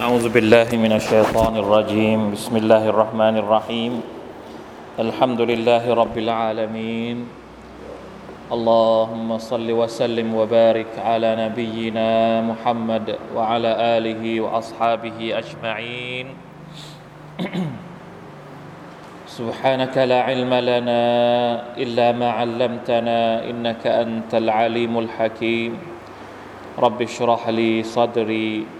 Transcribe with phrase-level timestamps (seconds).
[0.00, 2.32] أعوذ بالله من الشيطان الرجيم.
[2.32, 4.00] بسم الله الرحمن الرحيم.
[4.96, 7.28] الحمد لله رب العالمين.
[8.48, 13.06] اللهم صل وسلم وبارك على نبينا محمد
[13.36, 13.70] وعلى
[14.00, 16.26] آله وأصحابه أجمعين.
[19.36, 21.04] سبحانك لا علم لنا
[21.76, 25.72] إلا ما علمتنا إنك أنت العليم الحكيم.
[26.80, 28.79] رب اشرح لي صدري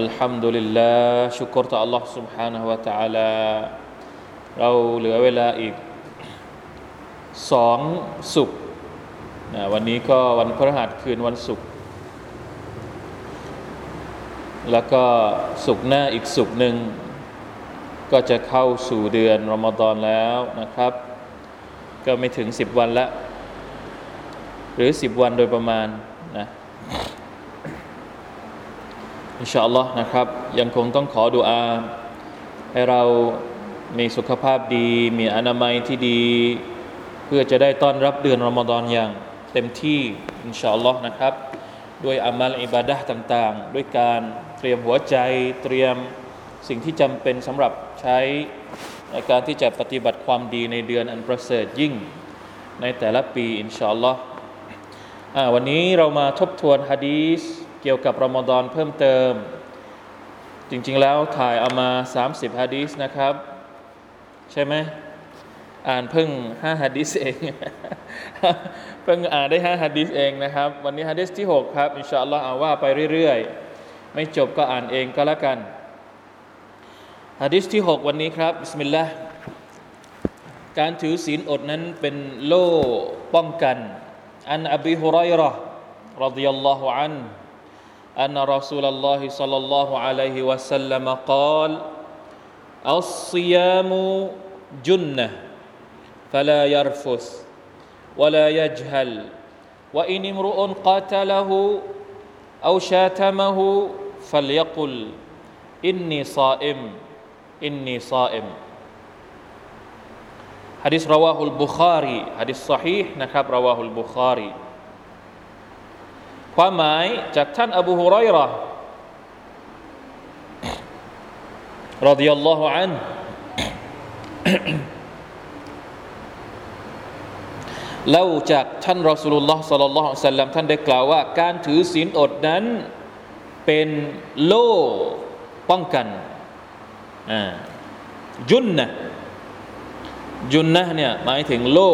[0.00, 3.30] الحمد لله ชุกรต่อ Allah سبحانه และ تعالى
[4.58, 5.74] เราเหลือเวลาอีก
[7.52, 7.78] สอง
[8.34, 8.50] สุก
[9.54, 11.66] นะวันนี้ก็วันพฤหัสคืนวันศุกร์
[14.72, 15.04] แล้วก็
[15.66, 16.74] สุกหน้าอีกสุกหนึ่ง
[18.12, 20.92] ก็จะเข้าสู่เดือนรอมฎอนแล้วนะครับ
[22.06, 23.06] ก็ไม่ถึงสิบวันละ
[24.76, 25.86] หรือสิบวันโดยประมาณ
[26.38, 26.46] นะ
[29.39, 30.27] อินชาอัลลอฮ์นะครับ
[30.59, 31.63] ยังคงต้องขอดุอา
[32.71, 33.01] ให้เรา
[33.97, 36.23] มีสุขภาพดี มีอนามัยที่ดี
[37.25, 39.11] เพื่อจะได้ต้อนรับเดือนรอมฎอนอย่าง
[39.53, 40.01] เต็มที่
[40.45, 41.33] อินชาอัลลอฮ์นะครับ
[42.05, 44.21] ด้วยอามัลอิบาดะต่างๆ ด้วยการ
[44.57, 45.15] เตรียมหัวใจ
[45.63, 45.95] เตรียม
[46.67, 48.19] สิ่งที่จำเป็นสำหรับใช้
[49.11, 51.93] ในการที่จะปฏิบัติความดีในเดือนอันประเสริฐยิ่ง
[52.81, 54.19] ในแต่ละปีอินชาอัลลอฮ์
[55.53, 57.41] วันนี้เรามาทบทวนฮะดีษ
[57.83, 59.31] เกี่ยวกับรอมฎอนเพิ่มเติม
[60.69, 61.89] จริงๆแล้วถ่ายเอามา
[62.23, 63.33] 30ฮะดีษนะครับ
[64.51, 64.73] ใช่ไหม
[65.89, 67.35] อ่านเพิ่ง5ฮะดีษเอง
[69.03, 75.57] เพิ่งอ่านได้5ฮะดีษเองนะครับ วันนี้ฮะดีษที่ 6 ครับ อินชาอัลลอฮ์เอาว่าไปเรื่อยๆ ไม่จบก็อ่านเองก็แล้วกัน
[77.41, 79.13] ฮะดีษที่ 6 วันนี้ครับบิสมิลลาห์
[80.79, 82.15] การถือศีลอดนั้นเป็น
[82.45, 82.67] โล่
[83.35, 83.77] ป้องกัน
[84.51, 85.51] อันอบีฮุไรระ
[86.23, 87.15] รดิยัลลอฮุอัน
[88.17, 91.81] أن رسول الله صلى الله عليه وسلم قال
[92.87, 93.91] الصيام
[94.85, 95.29] جنة
[96.33, 97.45] فلا يرفث
[98.17, 99.25] ولا يجهل
[99.93, 101.79] وإن امرؤ قاتله
[102.65, 103.89] أو شاتمه
[104.21, 105.09] فليقل
[105.85, 106.91] إني صائم
[107.63, 108.43] إني صائم.
[110.83, 114.53] حديث رواه البخاري حديث صحيح نكاب رواه البخاري.
[116.55, 117.05] ความหมาย
[117.35, 118.45] จากท่านอบูฮุไรรอ
[122.09, 122.91] รดิยัลลอฮุอัน
[128.11, 132.63] เล่าจากท่านรอสูลุลลอฮ์สัลลัลลอฮุอะฮิสัลลัมท่านได้กล่าวว่า การถือศีลอดนั้น
[133.65, 133.89] เป็น
[134.45, 134.71] โล่
[135.69, 136.07] ป้องกัน
[138.51, 138.87] ยุนนะ
[140.53, 141.93] ยุนนะเนี่ยหมายถึงโล่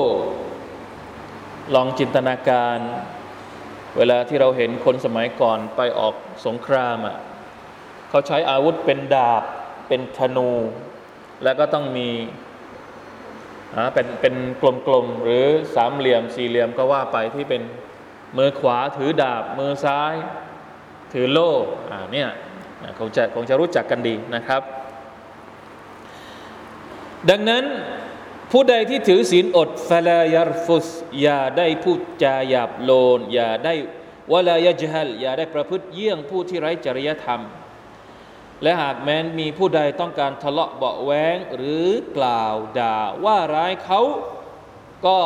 [1.74, 2.80] ลองจินตนาการ
[3.97, 6.13] เวลาที่เราเห็นคนสมัยก่อนไปออก
[6.45, 7.17] สงครามอะ
[8.09, 9.44] เขาใช้อาวุธเป็นดาบ
[9.88, 10.51] เป็นธนู
[11.44, 12.09] แล้วก็ต้องมี
[13.75, 14.35] อ่าเป็นเป็น
[14.88, 15.45] กลมๆหรือ
[15.75, 17.61] สามเหลี่ยมสี่เหลี่ยมก็ว่าไปที่เป็น
[18.38, 20.13] มือขวาถือดาบ มือซ้าย
[21.13, 21.51] ถือโล่
[21.91, 22.29] อ่าเนี่ย
[23.00, 24.61] คงจะคงจะรู้จักกันดีนะครับ
[27.29, 27.63] ดังนั้น
[28.52, 30.88] ผู้ใดที่ถือศีลอดฟลายรฟุส
[31.22, 33.74] อย่าได้พูดจาหยาบโลน อย่าได้
[34.32, 37.42] วลายจฮัลอย่าได้ประพฤติเยี่ยงผู้ที่ไร้จริยธรรม
[38.64, 41.88] และหากแม้นมีผู้ใดต้องการทะเลาะเบาแวงหรือ
[42.18, 44.02] กล่าวด่าว่าร้ายเขา
[45.06, 45.20] ก็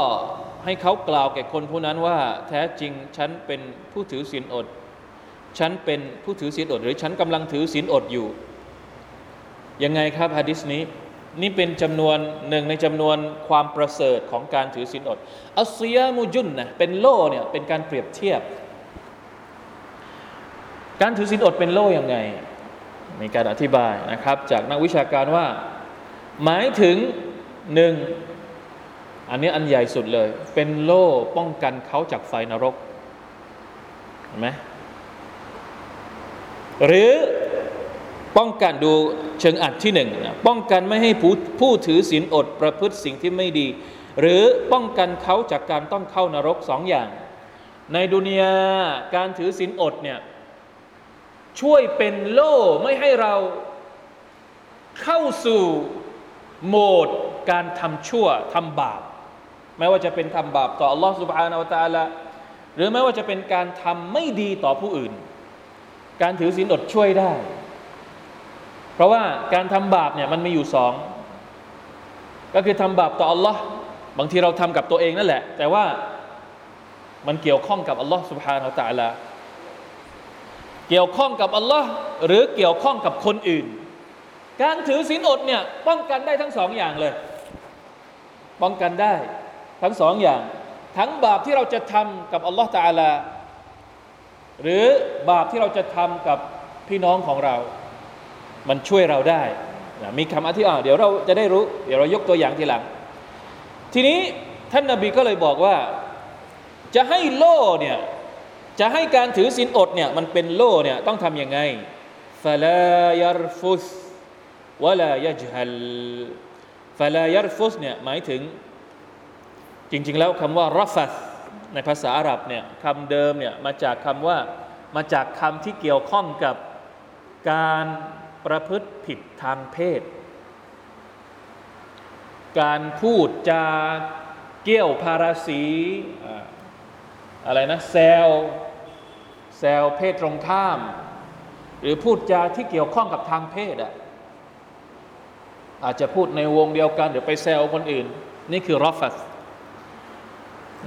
[0.66, 2.18] ให้เขากล่าวแก่คนผู้นั้นว่า
[2.48, 3.62] แท้จริงฉันเป็น
[3.92, 4.66] ผู้ถือศีลอด
[5.60, 8.28] ฉันเป็นผู้ถือศีลอด หรือฉันกำลังถือศีลอดอยู่
[9.84, 10.82] ยังไงครับฮะดิษนี้
[11.42, 12.18] นี่เป็นจำนวน
[12.50, 15.20] หนึ่งในจำนวนความประเสริฐของการถือศีลอด
[15.60, 18.42] อัสยามุจุนนะเป็นโล่เนี่ยเป็นการเปรียบเทียบ
[21.02, 22.16] การถือศีลอดเป็นโล่ยังไง
[23.22, 25.46] มีการอธิบายนะครับ จากนักวิชาการว่า
[26.44, 26.98] หมายถึง
[27.76, 27.94] หนึ่ง
[29.30, 31.06] อันนี้อันใหญ่สุดเลย เป็นโล่
[31.38, 32.76] ป้องกันเขาจากไฟนรก
[34.28, 34.48] เห็นไหม
[36.86, 37.12] หรือ
[38.38, 38.94] ป้องกันดู
[39.40, 43.68] เชิงอัดที่หนึ่งนะป้องกันไม่ให้ผู้ผู้ถือศีลอดประพฤติสิ่งที่ไม่ดี
[44.20, 44.42] หรือ
[44.74, 47.10] ป้องกันเขาจากการต้องเข้านรกสองอย่าง
[47.94, 48.56] ในดุนยา
[49.16, 50.20] การถือศีลอดเนี่ย
[51.62, 53.34] ช่วยเป็นโล่ไม่ให้เรา
[55.04, 55.64] เข้าสู่
[56.68, 56.76] โหม
[57.06, 57.08] ด
[57.52, 59.02] การทำชั่วทำบาป
[59.80, 62.04] ไม่ว่าจะเป็นทำบาปต่อ Allah Subhanahu Wa Taala
[62.76, 65.14] หรือไม่ว่าจะเป็นการทำไม่ดีต่อผู้อื่น
[66.22, 67.32] การถือศีลอดช่วยได้
[68.96, 69.24] เพราะว่า
[69.54, 70.94] การทำบาปเนี่ยมันมีอยู่สอง
[72.56, 73.62] ก็คือทำบาปต่ออัลลอฮ์
[74.18, 75.86] บางทีเราทำกับตัวเองนั่นแหละ แต่ว่า
[77.28, 79.10] มันเกี่ยวข้องกับอัลลอฮ์สุบฮานาอัลละลา
[80.90, 81.90] เกี่ยวข้องกับอัลลอฮ์
[82.26, 83.66] หรือเกี่ยวข้องกับคนอื่น
[84.62, 87.14] การถือศีลอดเนี่ยป้องกันได้ทั้งสองอย่างเลย
[88.62, 89.14] ป้องกันได้
[89.84, 90.42] ทั้งสองอย่าง
[90.98, 93.12] ทั้งบาปที่เราจะทำกับอัลลอฮ์ตะลา
[94.62, 94.86] หรือ
[95.30, 96.38] บาปที่เราจะทำกับ
[96.88, 97.56] พี่น้องของเรา
[98.70, 99.44] มันช่วยเราได้
[100.02, 102.82] นะมีคำอธิบายเดี๋ยวเราจะได้รู้ เดี๋ยวเรายกตัวอย่างทีหลัง
[103.94, 104.20] ทีนี้
[104.72, 105.76] ท่านนาบีก็เลยบอกว่า
[106.96, 107.98] จะให้โล่เนี่ย
[108.80, 111.60] จะให้การถือศีลอดเนี่ยมันเป็นโล่เนี่ยต้องทำยังไง
[112.44, 112.82] ฟลา
[113.22, 113.84] ยรฟุส
[114.84, 115.74] วลายจฮัล
[117.00, 118.42] ฟลายรฟุสเนี่ยหมายถึง
[119.92, 121.12] จริง ๆ แล้วคำว่ารัฟัส
[121.74, 124.38] ในภาษาอาหรับเนี่ยคำเดิมเนี่ยมาจากคำว่า
[124.96, 126.56] มาจากคำที่เกี่ยวข้องกับ
[127.52, 127.86] การ
[128.46, 130.02] ประพฤติผิดทางเพศ
[132.60, 133.66] การพูดจา
[134.64, 135.64] เกี่ยวพาราสี
[137.48, 137.96] อะไรนะแซ
[138.28, 138.30] ล
[139.60, 140.80] แซลเพศตรงข้าม
[141.82, 143.94] หรือพูดจาที่เกี่ยวข้องกับทางเพศอะ
[145.84, 148.06] อาจจะพูดในวงเดียวกันหรือไปแซลคนอื่น
[148.52, 149.16] นี่คือรอฟัส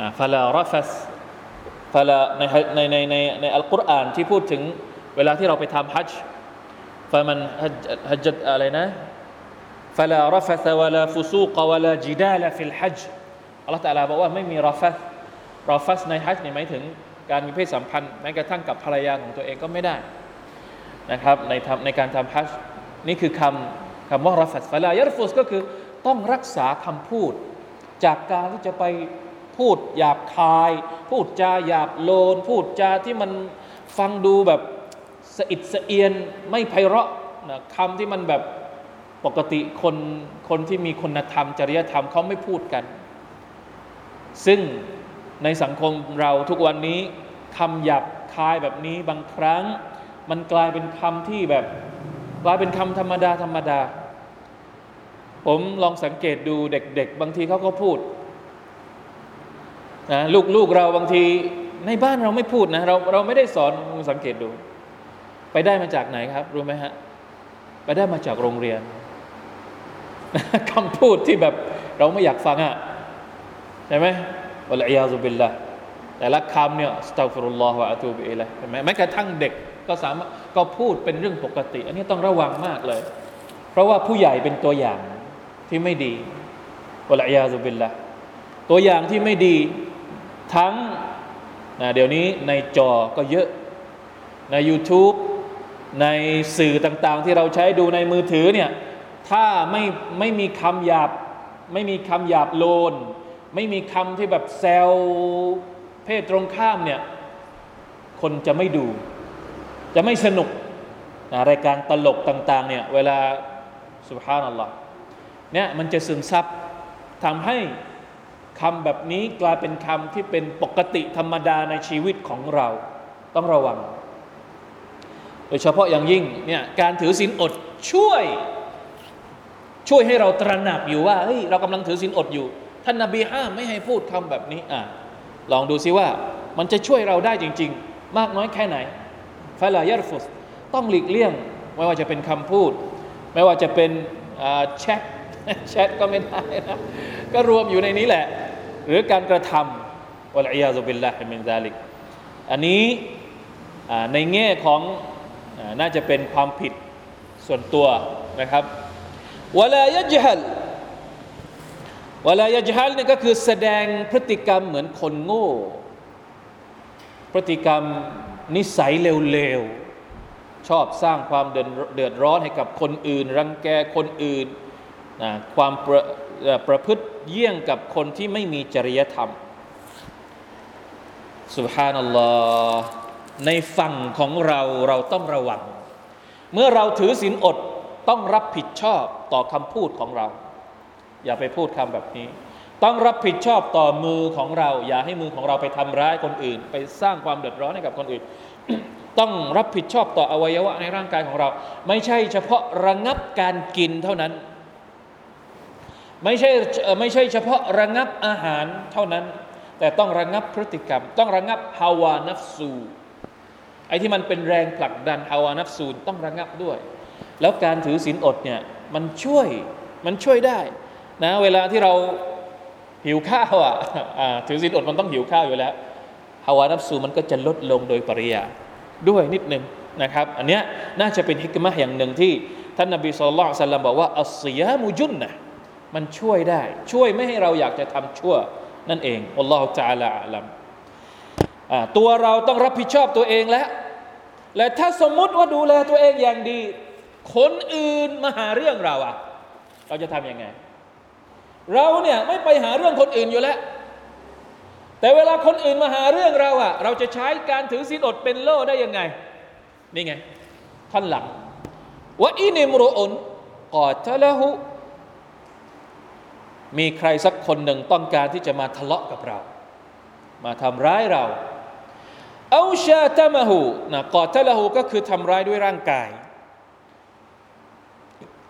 [0.00, 0.88] นะฟาลารอฟัส
[1.94, 2.42] ฟาลาใน
[2.74, 4.62] ในในในในอัลกุรอานที่พูดถึง
[5.16, 6.20] เวลาที่เราไปทำฮัจจ์
[7.12, 7.38] ฟามัน
[8.10, 8.86] ฮัจจ์อะไรนะ
[9.96, 13.06] ฟาลารฟัสวะลาฟุซูกวะลาจิดาลฟิลฮัจจ์
[13.64, 14.96] อัลลอฮฺตะลาบอกว่าไม่มีรฟัส
[15.72, 16.82] รฟัสในฮัจจ์นี่หมายถึง
[17.30, 19.96] การมีเพศสัมพันธ์แม้กระทั่งกับภรรยาของตัวเองก็ไม่ได้
[21.12, 22.56] นะครับในทำในการทำฮัจจ์
[23.08, 25.62] นี่คือคำคำว่ารฟัสฟาลายรฟุสก็คือ
[26.06, 27.32] ต้องรักษาคำพูด
[28.04, 28.84] จากการที่จะไป
[29.56, 30.72] พูดหยาบคาย
[31.10, 33.30] พูดจาหยาบโลน พูดจาที่มัน
[33.98, 34.60] ฟังดูแบบ
[35.38, 36.12] สะอิดสะเอียน
[36.50, 37.08] ไม่ไพเราะ
[37.50, 38.42] นะคำที่มันแบบ
[39.24, 39.96] ปกติคน
[40.48, 42.84] คนที่มีคุณธรรม จริยธรรมเขาไม่พูดกัน
[44.46, 44.60] ซึ่ง
[45.44, 47.00] ในสังคมเราทุกวันนี้
[47.58, 48.04] คำหยาบ
[48.34, 49.62] คายแบบนี้บางครั้ง
[50.30, 51.64] มันกลายเป็นคำที่แบบ
[52.44, 53.80] กลายเป็นคำธรรมดาธรรมดา
[55.46, 57.98] ผมลองสังเกตดูเด็ก ๆ บางทีเขาก็พูด
[60.12, 61.24] นะลูกลูกเราบางที
[61.86, 63.72] ในบ้านเราไม่พูดนะเราเราไม่ได้สอน
[64.10, 64.50] สังเกตดู
[65.56, 66.92] ไปได้มาจากไหนครับ รู้ไหมฮะ
[67.84, 68.80] ไปได้มาจากโรงเรียน
[70.70, 71.54] คำพูดที่แบบ
[71.98, 72.74] เราไม่อยากฟังอะ
[73.88, 74.06] ใช่ไหม
[74.70, 75.48] วะลัยยาซุบิลละ
[76.18, 79.52] แต่ละคำเนี่ยสตัฟุรุลลอฮฺวะอะตูบิอิลัยเห็นไหมแม้กระทั่งเด็ก
[79.88, 83.00] ก็สามารถก็พูดเป็นเรื่องปกติ อันนี้ต้องระวังมากเลย
[83.70, 85.00] เพราะว่าผู้ใหญ่เป็นตัวอย่าง
[85.68, 86.12] ที่ไม่ดี
[87.10, 87.90] วะลัยยาซุบิลละ
[88.70, 89.56] ตัวอย่างที่ไม่ดี
[90.54, 90.74] ทั้ง
[91.80, 93.46] นะเดี๋ยวนี้ในจอก็เยอะ
[94.52, 95.16] ใน YouTube
[96.00, 96.06] ใน
[96.58, 98.70] สื่อต่างๆ ที่เราใช้ดูในมือถือเนี่ย
[99.30, 99.82] ถ้าไม่
[100.18, 101.10] ไม่มีคำหยาบ
[101.72, 102.94] ไม่มีคำหยาบโลน
[103.54, 104.90] ไม่มีคำที่แบบแซว
[106.04, 107.00] เพศตรงข้ามเนี่ย
[108.20, 108.86] คนจะไม่ดู
[109.94, 110.48] จะไม่สนุก
[111.32, 113.18] นะรายการตลกต่างๆเนี่ยเวลา
[114.08, 114.72] สุภาพนัลลอฮ์
[115.52, 116.44] เนี่ยมันจะซึมซับ
[117.24, 117.56] ทำให้
[118.60, 122.68] คำแบบนี้กลายเป็นคำที่เป็นปกติธรรมดาในชีวิตของเรา
[123.34, 123.78] ต้องระวัง
[125.48, 127.52] โดยเฉพาะอย่างยิ่งเนี่ยการถือศีลอด
[127.92, 128.24] ช่วย
[129.88, 132.46] ช่วยให้เราตระหนักอยู่ว่าเฮ้ยเรากำลังถือศีลอดอยู่
[132.84, 134.80] ท่านนาบีห้ามไม่ให้พูดคำแบบนี้อะ
[135.52, 136.08] ลองดูซิว่า
[136.58, 138.76] มันจะช่วยเราได้จริง ๆ มากน้อยแค่ไหน
[139.60, 140.24] ฟาลายรฟุส
[140.74, 141.32] ต้องหลีกเลี่ยง
[141.76, 142.72] ไม่ว่าจะเป็นคำพูด
[143.34, 143.90] ไม่ว่าจะเป็น
[144.80, 145.00] แชท
[145.70, 146.78] แชทก็ไม่ได้นะ
[147.32, 148.24] ก็รวมอยู่ในนี้แหละ
[148.86, 151.74] หรือการกระทำวะลัยยาซุบิลลาฮิมินซาลิก
[152.50, 152.82] อันนี้
[154.12, 154.80] ในแง่ของ
[155.80, 156.72] น่าจะเป็นความผิด
[157.46, 157.86] ส่วนตัว
[158.40, 158.64] นะครับ
[159.58, 160.40] วลายจฮัล
[162.26, 165.48] วลายจฮัลนี่ก็คือแสดงพฤติกรรมเหมือนคนโง่
[167.32, 167.82] พฤติกรรม
[168.56, 171.46] นิสัยเลวๆ ชอบสร้างความ
[171.94, 174.46] เดือดร้อนให้กับคนอื่น รังแกคนอื่น
[175.22, 176.02] นะความประ
[176.68, 179.30] ประพฤติเยี่ยงกับคนที่ไม่มีจริยธรรม
[181.56, 182.30] สุบฮานัลลอ
[182.74, 183.05] ฮ์
[183.46, 185.60] ในฝั่งของเราเราต้องระวัง
[186.54, 187.56] เมื่อเราถือศีลอด
[188.08, 190.26] ต้องรับผิดชอบต่อคำพูดของเรา
[191.24, 192.26] อย่าไปพูดคำแบบนี้
[192.84, 198.22] ต้องรับผิดชอบต่อมือของเรา อย่าให้มือของเราไปทำร้ายคนอื่น ไปสร้างความเดือดร้อนให้กับคนอื่น
[199.18, 201.48] ต้องรับผิดชอบต่ออวัยวะในร่างกายของเรา
[201.88, 204.32] ไม่ใช่เฉพาะระงับการกินเท่านั้น
[206.24, 206.50] ไม่ใช่
[207.00, 209.24] ไม่ใช่เฉพาะระงับอาหารเท่านั้น
[209.78, 212.70] แต่ต้องระงับพฤติกรรม ต้องระงับฮาวานัฟซู
[213.88, 216.78] ไอ้ที่มันเป็นแรงผลักดันอาวานัฟซูลต้องระงับด้วย
[217.40, 218.60] แล้วการถือศีลอดเนี่ย
[218.94, 219.48] มันช่วย
[220.06, 220.58] มันช่วยได้
[221.24, 221.92] นะเวลาที่เรา
[223.06, 223.74] หิวข้าวอะ
[224.48, 225.72] ถือศีลอดมันต้องหิวข้าวอยู่แล้ว
[226.46, 228.42] ฮาวานัฟซูมันก็จะลดลงโดยปริยา
[229.08, 229.62] ด้วยนิดนึง
[230.02, 230.62] นะครับ อันเนี้ย
[231.00, 232.32] น่าจะเป็นฮิกมะอย่างหนึ่งที่
[232.76, 235.30] ท่านนบีสุลต่านบอกว่าอัสยามุจุนนะ
[235.94, 236.62] มันช่วยได้
[236.92, 238.34] ช่วยไม่ให้เราอยากจะทำชั่ว
[238.90, 240.44] นั่นเองอัลลอฮฺจาลาอัลลัม
[241.96, 243.68] ตัวเราต้องรับผิดชอบตัวเองแล้ว
[244.56, 246.60] และถ้าสมมุติว่าดูแลตัวเองอย่างดี
[247.34, 249.14] คนอื่นมาหาเรื่องเราอะ
[249.88, 250.44] เราจะทำยังไง
[251.74, 253.58] เราเนี่ยไม่ไปหาเรื่องคนอื่นอยู่แล้ว
[255.00, 259.00] แต่เวลาคนอื่นมาหาเรื่องเราอะเราจะใช้การถือศีลอดเป็นโล่ได้ยังไง
[259.94, 260.12] นี่ไง
[260.92, 261.24] ท่านหลัง
[262.22, 264.48] ว่าอินิมรุอนกอตละหุ
[266.78, 269.38] มีใครสักคนหนึ่งต้องการที่จะมาทะเลาะกับเรา
[270.44, 271.24] มาทำร้ายเรา
[272.52, 273.60] เอาชาตมะหู
[273.92, 276.08] นะกอตละหูก็คือทำร้ายด้วยร่างกาย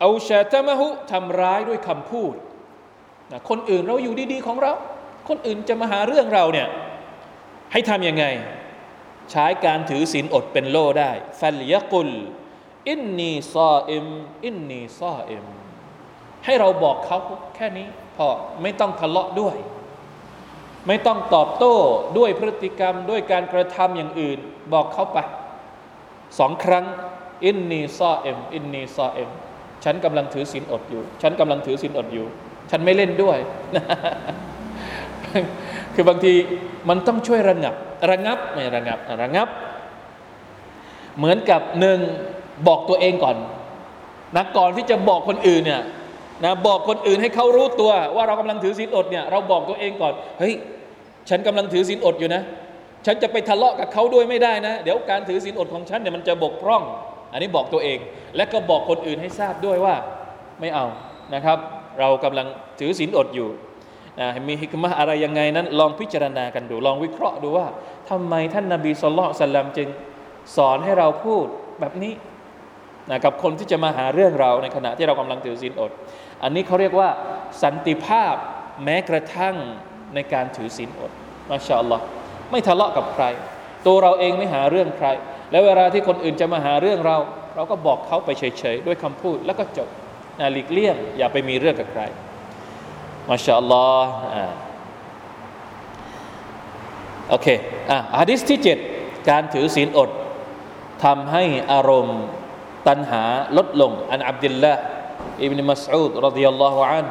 [0.00, 2.34] เอาชาตมะหูทำร้ายด้วยคำพูด
[3.32, 4.72] นะคนอื่นเราอยู่ดีๆของเรา
[5.28, 6.68] คนอื่นจะมาหาเรื่องเราเนี่ย
[7.72, 8.24] ให้ทำยังไง
[9.30, 11.10] ใช้การถือศีลอดเป็นโล่ได้
[11.40, 12.10] ฟัลยกุล
[12.88, 14.06] อินนีซาอิม
[14.44, 15.44] إني صائم
[16.44, 17.18] ให้เราบอกเขา
[17.56, 17.86] แค่นี้
[18.16, 18.26] พอ
[18.62, 19.56] ไม่ต้องทะเลาะด้วย
[20.86, 21.74] ไม่ต้องตอบโต้
[22.18, 24.38] ด้วยพฤติกรรมด้วยการกระทำอย่างอื่น
[24.72, 25.18] บอกเขาไป
[26.38, 26.84] สองครั้ง
[27.44, 29.30] إني صائم إني صائم
[29.84, 32.26] ฉันกำลังถือศีลอดอยู่ ฉันกำลังถือศีลอดอยู่
[32.70, 33.38] ฉันไม่เล่นด้วย
[35.94, 36.32] คือบางที
[36.88, 37.74] มันต้องช่วยระงับ
[38.10, 39.48] ระงับไม่ระงับระงับ
[41.18, 41.98] เหมือนกับหนึ่ง
[42.68, 43.36] บอกตัวเองก่อน
[44.36, 45.82] นะก่อนที่จะบอกคนอื่นเนี่ย
[46.44, 50.54] นะบอกคนอื่นให้เขารู้ตัว ว่าเรากำลังถือศีลอดเนี่ยเราบอกตัวเองก่อนเฮ้ย
[51.28, 52.42] ฉันกำลังถือศีลอดอยู่นะ
[53.06, 56.82] ฉันจะไปทะเลาะกับเขาด้วยไม่ได้นะ เดี๋ยวการถือศีลอดของฉันเนี่ยมันจะบกพร่อง
[57.32, 57.98] อันนี้บอกตัวเอง
[58.36, 59.94] และก็บอกคนอื่นให้ทราบด้วยว่า
[60.60, 60.86] ไม่เอา
[61.34, 61.58] นะครับ
[62.00, 62.46] เรากำลัง
[62.80, 63.48] ถือศีลอดอยู่
[64.20, 67.66] นะมีฮิกมะอะไรยังไงนั้น ลองพิจารณากันดู ลองวิเคราะห์ดูว่า
[68.10, 69.88] ทำไมท่านนาบีสุลต่านจึง
[70.56, 71.46] สอนให้เราพูด
[71.80, 72.12] แบบนี้
[73.10, 75.90] นะกับคนที่จะมาหาเรื่องเราในขณะที่เรากำลังถือศีลอด
[76.42, 77.08] อันนี้เขาเรียกว่า
[77.62, 78.34] สันติภาพ
[78.84, 79.56] แม้กระทั่ง
[80.14, 81.10] ในการถือศีลอด
[81.50, 82.04] มาชาอัลลอฮ์
[82.50, 83.24] ไม่ทะเลาะกับใคร
[83.86, 85.08] ตัวเราเองไม่หาเรื่องใคร
[85.50, 87.16] แล้วเวลาที่คนอื่นจะมาหาเรื่องเรา
[87.56, 89.88] เราก็บอกเขาไปเฉยๆด้วยคำพูดแล้วก็จบ
[90.38, 92.02] นะหลีกเลี่ยง อย่าไปมีเรื่องกับใคร
[93.28, 94.12] มาชาอัลลอฮ์
[97.28, 97.46] โอเค
[97.90, 98.78] อะฮะดิษที่เจ็ด
[99.30, 100.10] การถือศีลอด
[101.04, 102.20] ทำให้อารมณ์
[102.88, 103.22] ตัณหา
[103.56, 104.72] ลดลง อันอับดุลละ
[105.42, 107.06] อิบนมัสอูดรดิยัลลอฮุอัน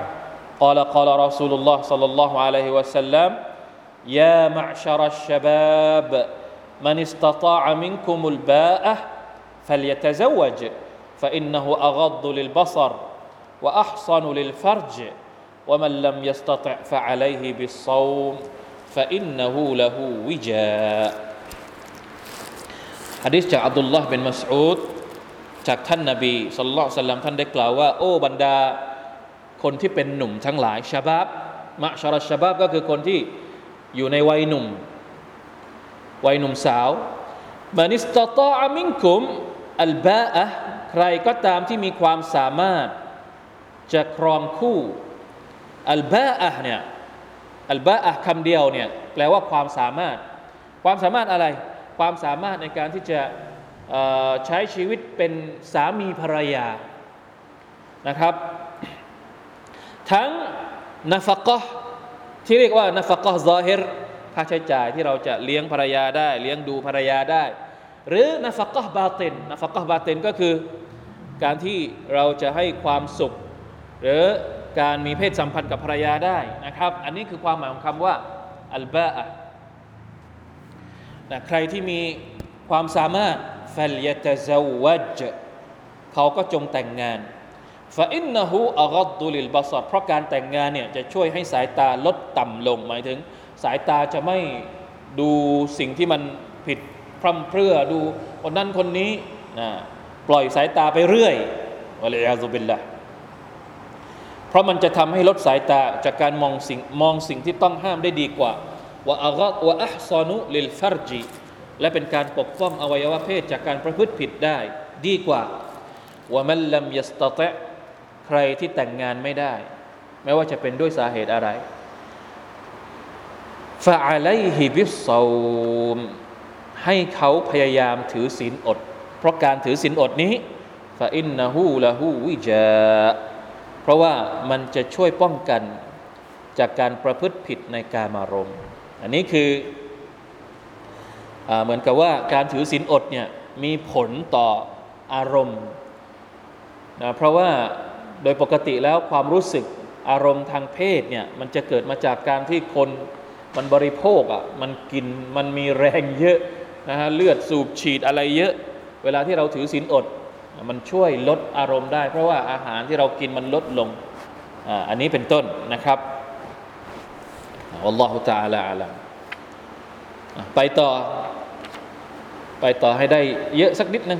[0.60, 3.30] قال قال رسول الله صلى الله عليه وسلم
[4.06, 6.26] يا معشر الشباب
[6.82, 8.96] من استطاع منكم الباءة
[9.66, 10.60] فليتزوج
[11.18, 12.92] فإنه أغض للبصر
[13.62, 14.96] وأحصن للفرج
[15.66, 18.38] ومن لم يستطع فعليه بالصوم
[18.94, 19.96] فإنه له
[20.26, 21.30] وجاء
[23.24, 24.78] ฮะดิษจากอับดุลลอฮ์เป็นมัสอูด
[25.68, 28.56] จากท่านนาบีสุลต่านสัลลัมท่านได้กล่าวว่าโอ้บรรดา
[29.65, 31.27] คนที่เป็นหนุ่มทั้งหลายชาบับ
[31.83, 33.19] มะชารชาบับก็คือคนที่
[33.95, 34.65] อยู่ในวัยหนุ่ม
[36.25, 36.89] วัยหนุ่มสาว
[37.77, 39.21] มานิสตตอามิงคุม
[39.83, 40.45] อัลบาอะ
[40.91, 42.87] ใครก็ตามที่มีความสามารถ
[43.93, 44.79] จะครองคู่
[45.91, 46.81] อัลบาอะเนี่ย
[47.71, 50.17] อัลบาอะคำเดียวเนี่ยแปลว่าความสามารถ
[50.83, 51.45] ความสามารถอะไร
[51.97, 53.21] ความสามารถในการที่จะ
[54.45, 55.31] ใช้ชีวิตเป็น
[55.73, 56.67] สามีภรรยา
[58.07, 58.35] นะครับ
[60.11, 60.29] ทั้ง
[61.13, 61.57] นัฟกะ
[62.45, 63.81] ที่เรียกว่านัฟกะซอฮิร
[64.33, 67.43] ค่าใช้จ่ายที่เราจะเลี้ยงภรรยาได้ เลี้ยงดูภรรยาได้
[68.09, 70.53] หรือนัฟกะบาตินนัฟกะบาตินก็คือ
[71.43, 71.79] การที่
[72.13, 73.33] เราจะให้ความสุข
[74.01, 74.23] หรือ
[74.79, 78.15] การมีเพศสัมพันธ์กับภรรยาได้นะครับ อันนี้คือความหมายของคำว่า
[78.75, 79.25] อัลบาอะ
[81.31, 82.01] นะใครที่มี
[82.69, 83.35] ความสามารถ
[83.75, 85.19] ฟัลยตะซาวัจ
[86.13, 87.19] เขาก็จงแต่งงาน
[87.95, 93.17] ฟาอินนหูอักดุลิลบาสรเพราะการแต่งงานเนี่ยจะช่วยให้สายตาลดต่ำลง หมายถึง
[93.63, 94.37] สายตาจะไม่
[95.19, 95.29] ดู
[95.79, 96.21] สิ่งที่มัน
[96.67, 96.79] ผิด
[97.21, 97.99] พร่ำเพรื่อดู
[98.41, 99.11] คนนั้นคนนี้
[99.59, 99.69] นะ
[100.29, 101.35] ปล่อยสายตาไปเรื่อย
[102.01, 102.77] วะลัยาซุบิลละ
[104.49, 108.51] เพราะมันจะทำให้ลดสายตาจากการมองสิ่งมองสิ่งที่ต้องห้ามได้ดีกว่า
[109.07, 111.21] ว่าอักวะอัพซอนุลิลฟารจี
[111.81, 114.57] และเป็นการปกป้องอวัยวะเพศจากการประพฤติผิดได้
[115.07, 115.41] ดีกว่า
[116.33, 117.49] ว่ามันลำยัสตะ
[118.25, 119.53] ใครที่แต่งงานไม่ได้
[120.23, 121.49] ไม่ว่าจะเป็นด้วยสาเหตุอะไร
[123.85, 125.09] ฟาอะไลฮิบิสซ
[125.95, 125.97] ม
[126.83, 128.77] ให้เขาพยายามถือศีลอด
[129.19, 130.33] เพราะการถือศีลอดนี้
[130.99, 132.65] ฟาอินนะฮูละฮูวิจา
[133.81, 134.13] เพราะว่า
[134.49, 135.61] มันจะช่วยป้องกัน
[136.59, 138.49] จากการประพฤติผิดในการมารม
[139.01, 139.49] อันนี้คือ
[141.49, 143.27] อเหมือนกับว่าการถือศีลอดเนี่ย
[143.63, 144.49] มีผลต่อ
[145.13, 145.61] อารมณ์
[147.01, 147.49] นะเพราะว่า
[148.23, 149.65] โดยปกติแล้วความรู้สึก
[150.09, 152.89] อารมณ์ทางเพศเนี่ยมันจะเกิดมาจากการที่คน
[153.55, 155.05] มันบริโภคอะ่ะมันกิน
[155.37, 156.39] มันมีแรงเยอะ
[156.89, 158.53] นะฮะเลือดสูบฉีดอะไรเยอะ
[159.03, 160.05] เวลาที่เราถือศีลอด
[160.69, 163.89] มันช่วยลดอารมณ์ได้ เพราะว่าอาหารที่เรากินมันลดลง
[164.89, 165.99] อันนี้เป็นต้นนะครับ
[167.87, 168.83] อัลลอฮฺตาลาอัล
[170.55, 170.89] ไปต่อ
[172.61, 173.21] ไปต่อให้ได้
[173.57, 174.19] เยอะสักนิดนึง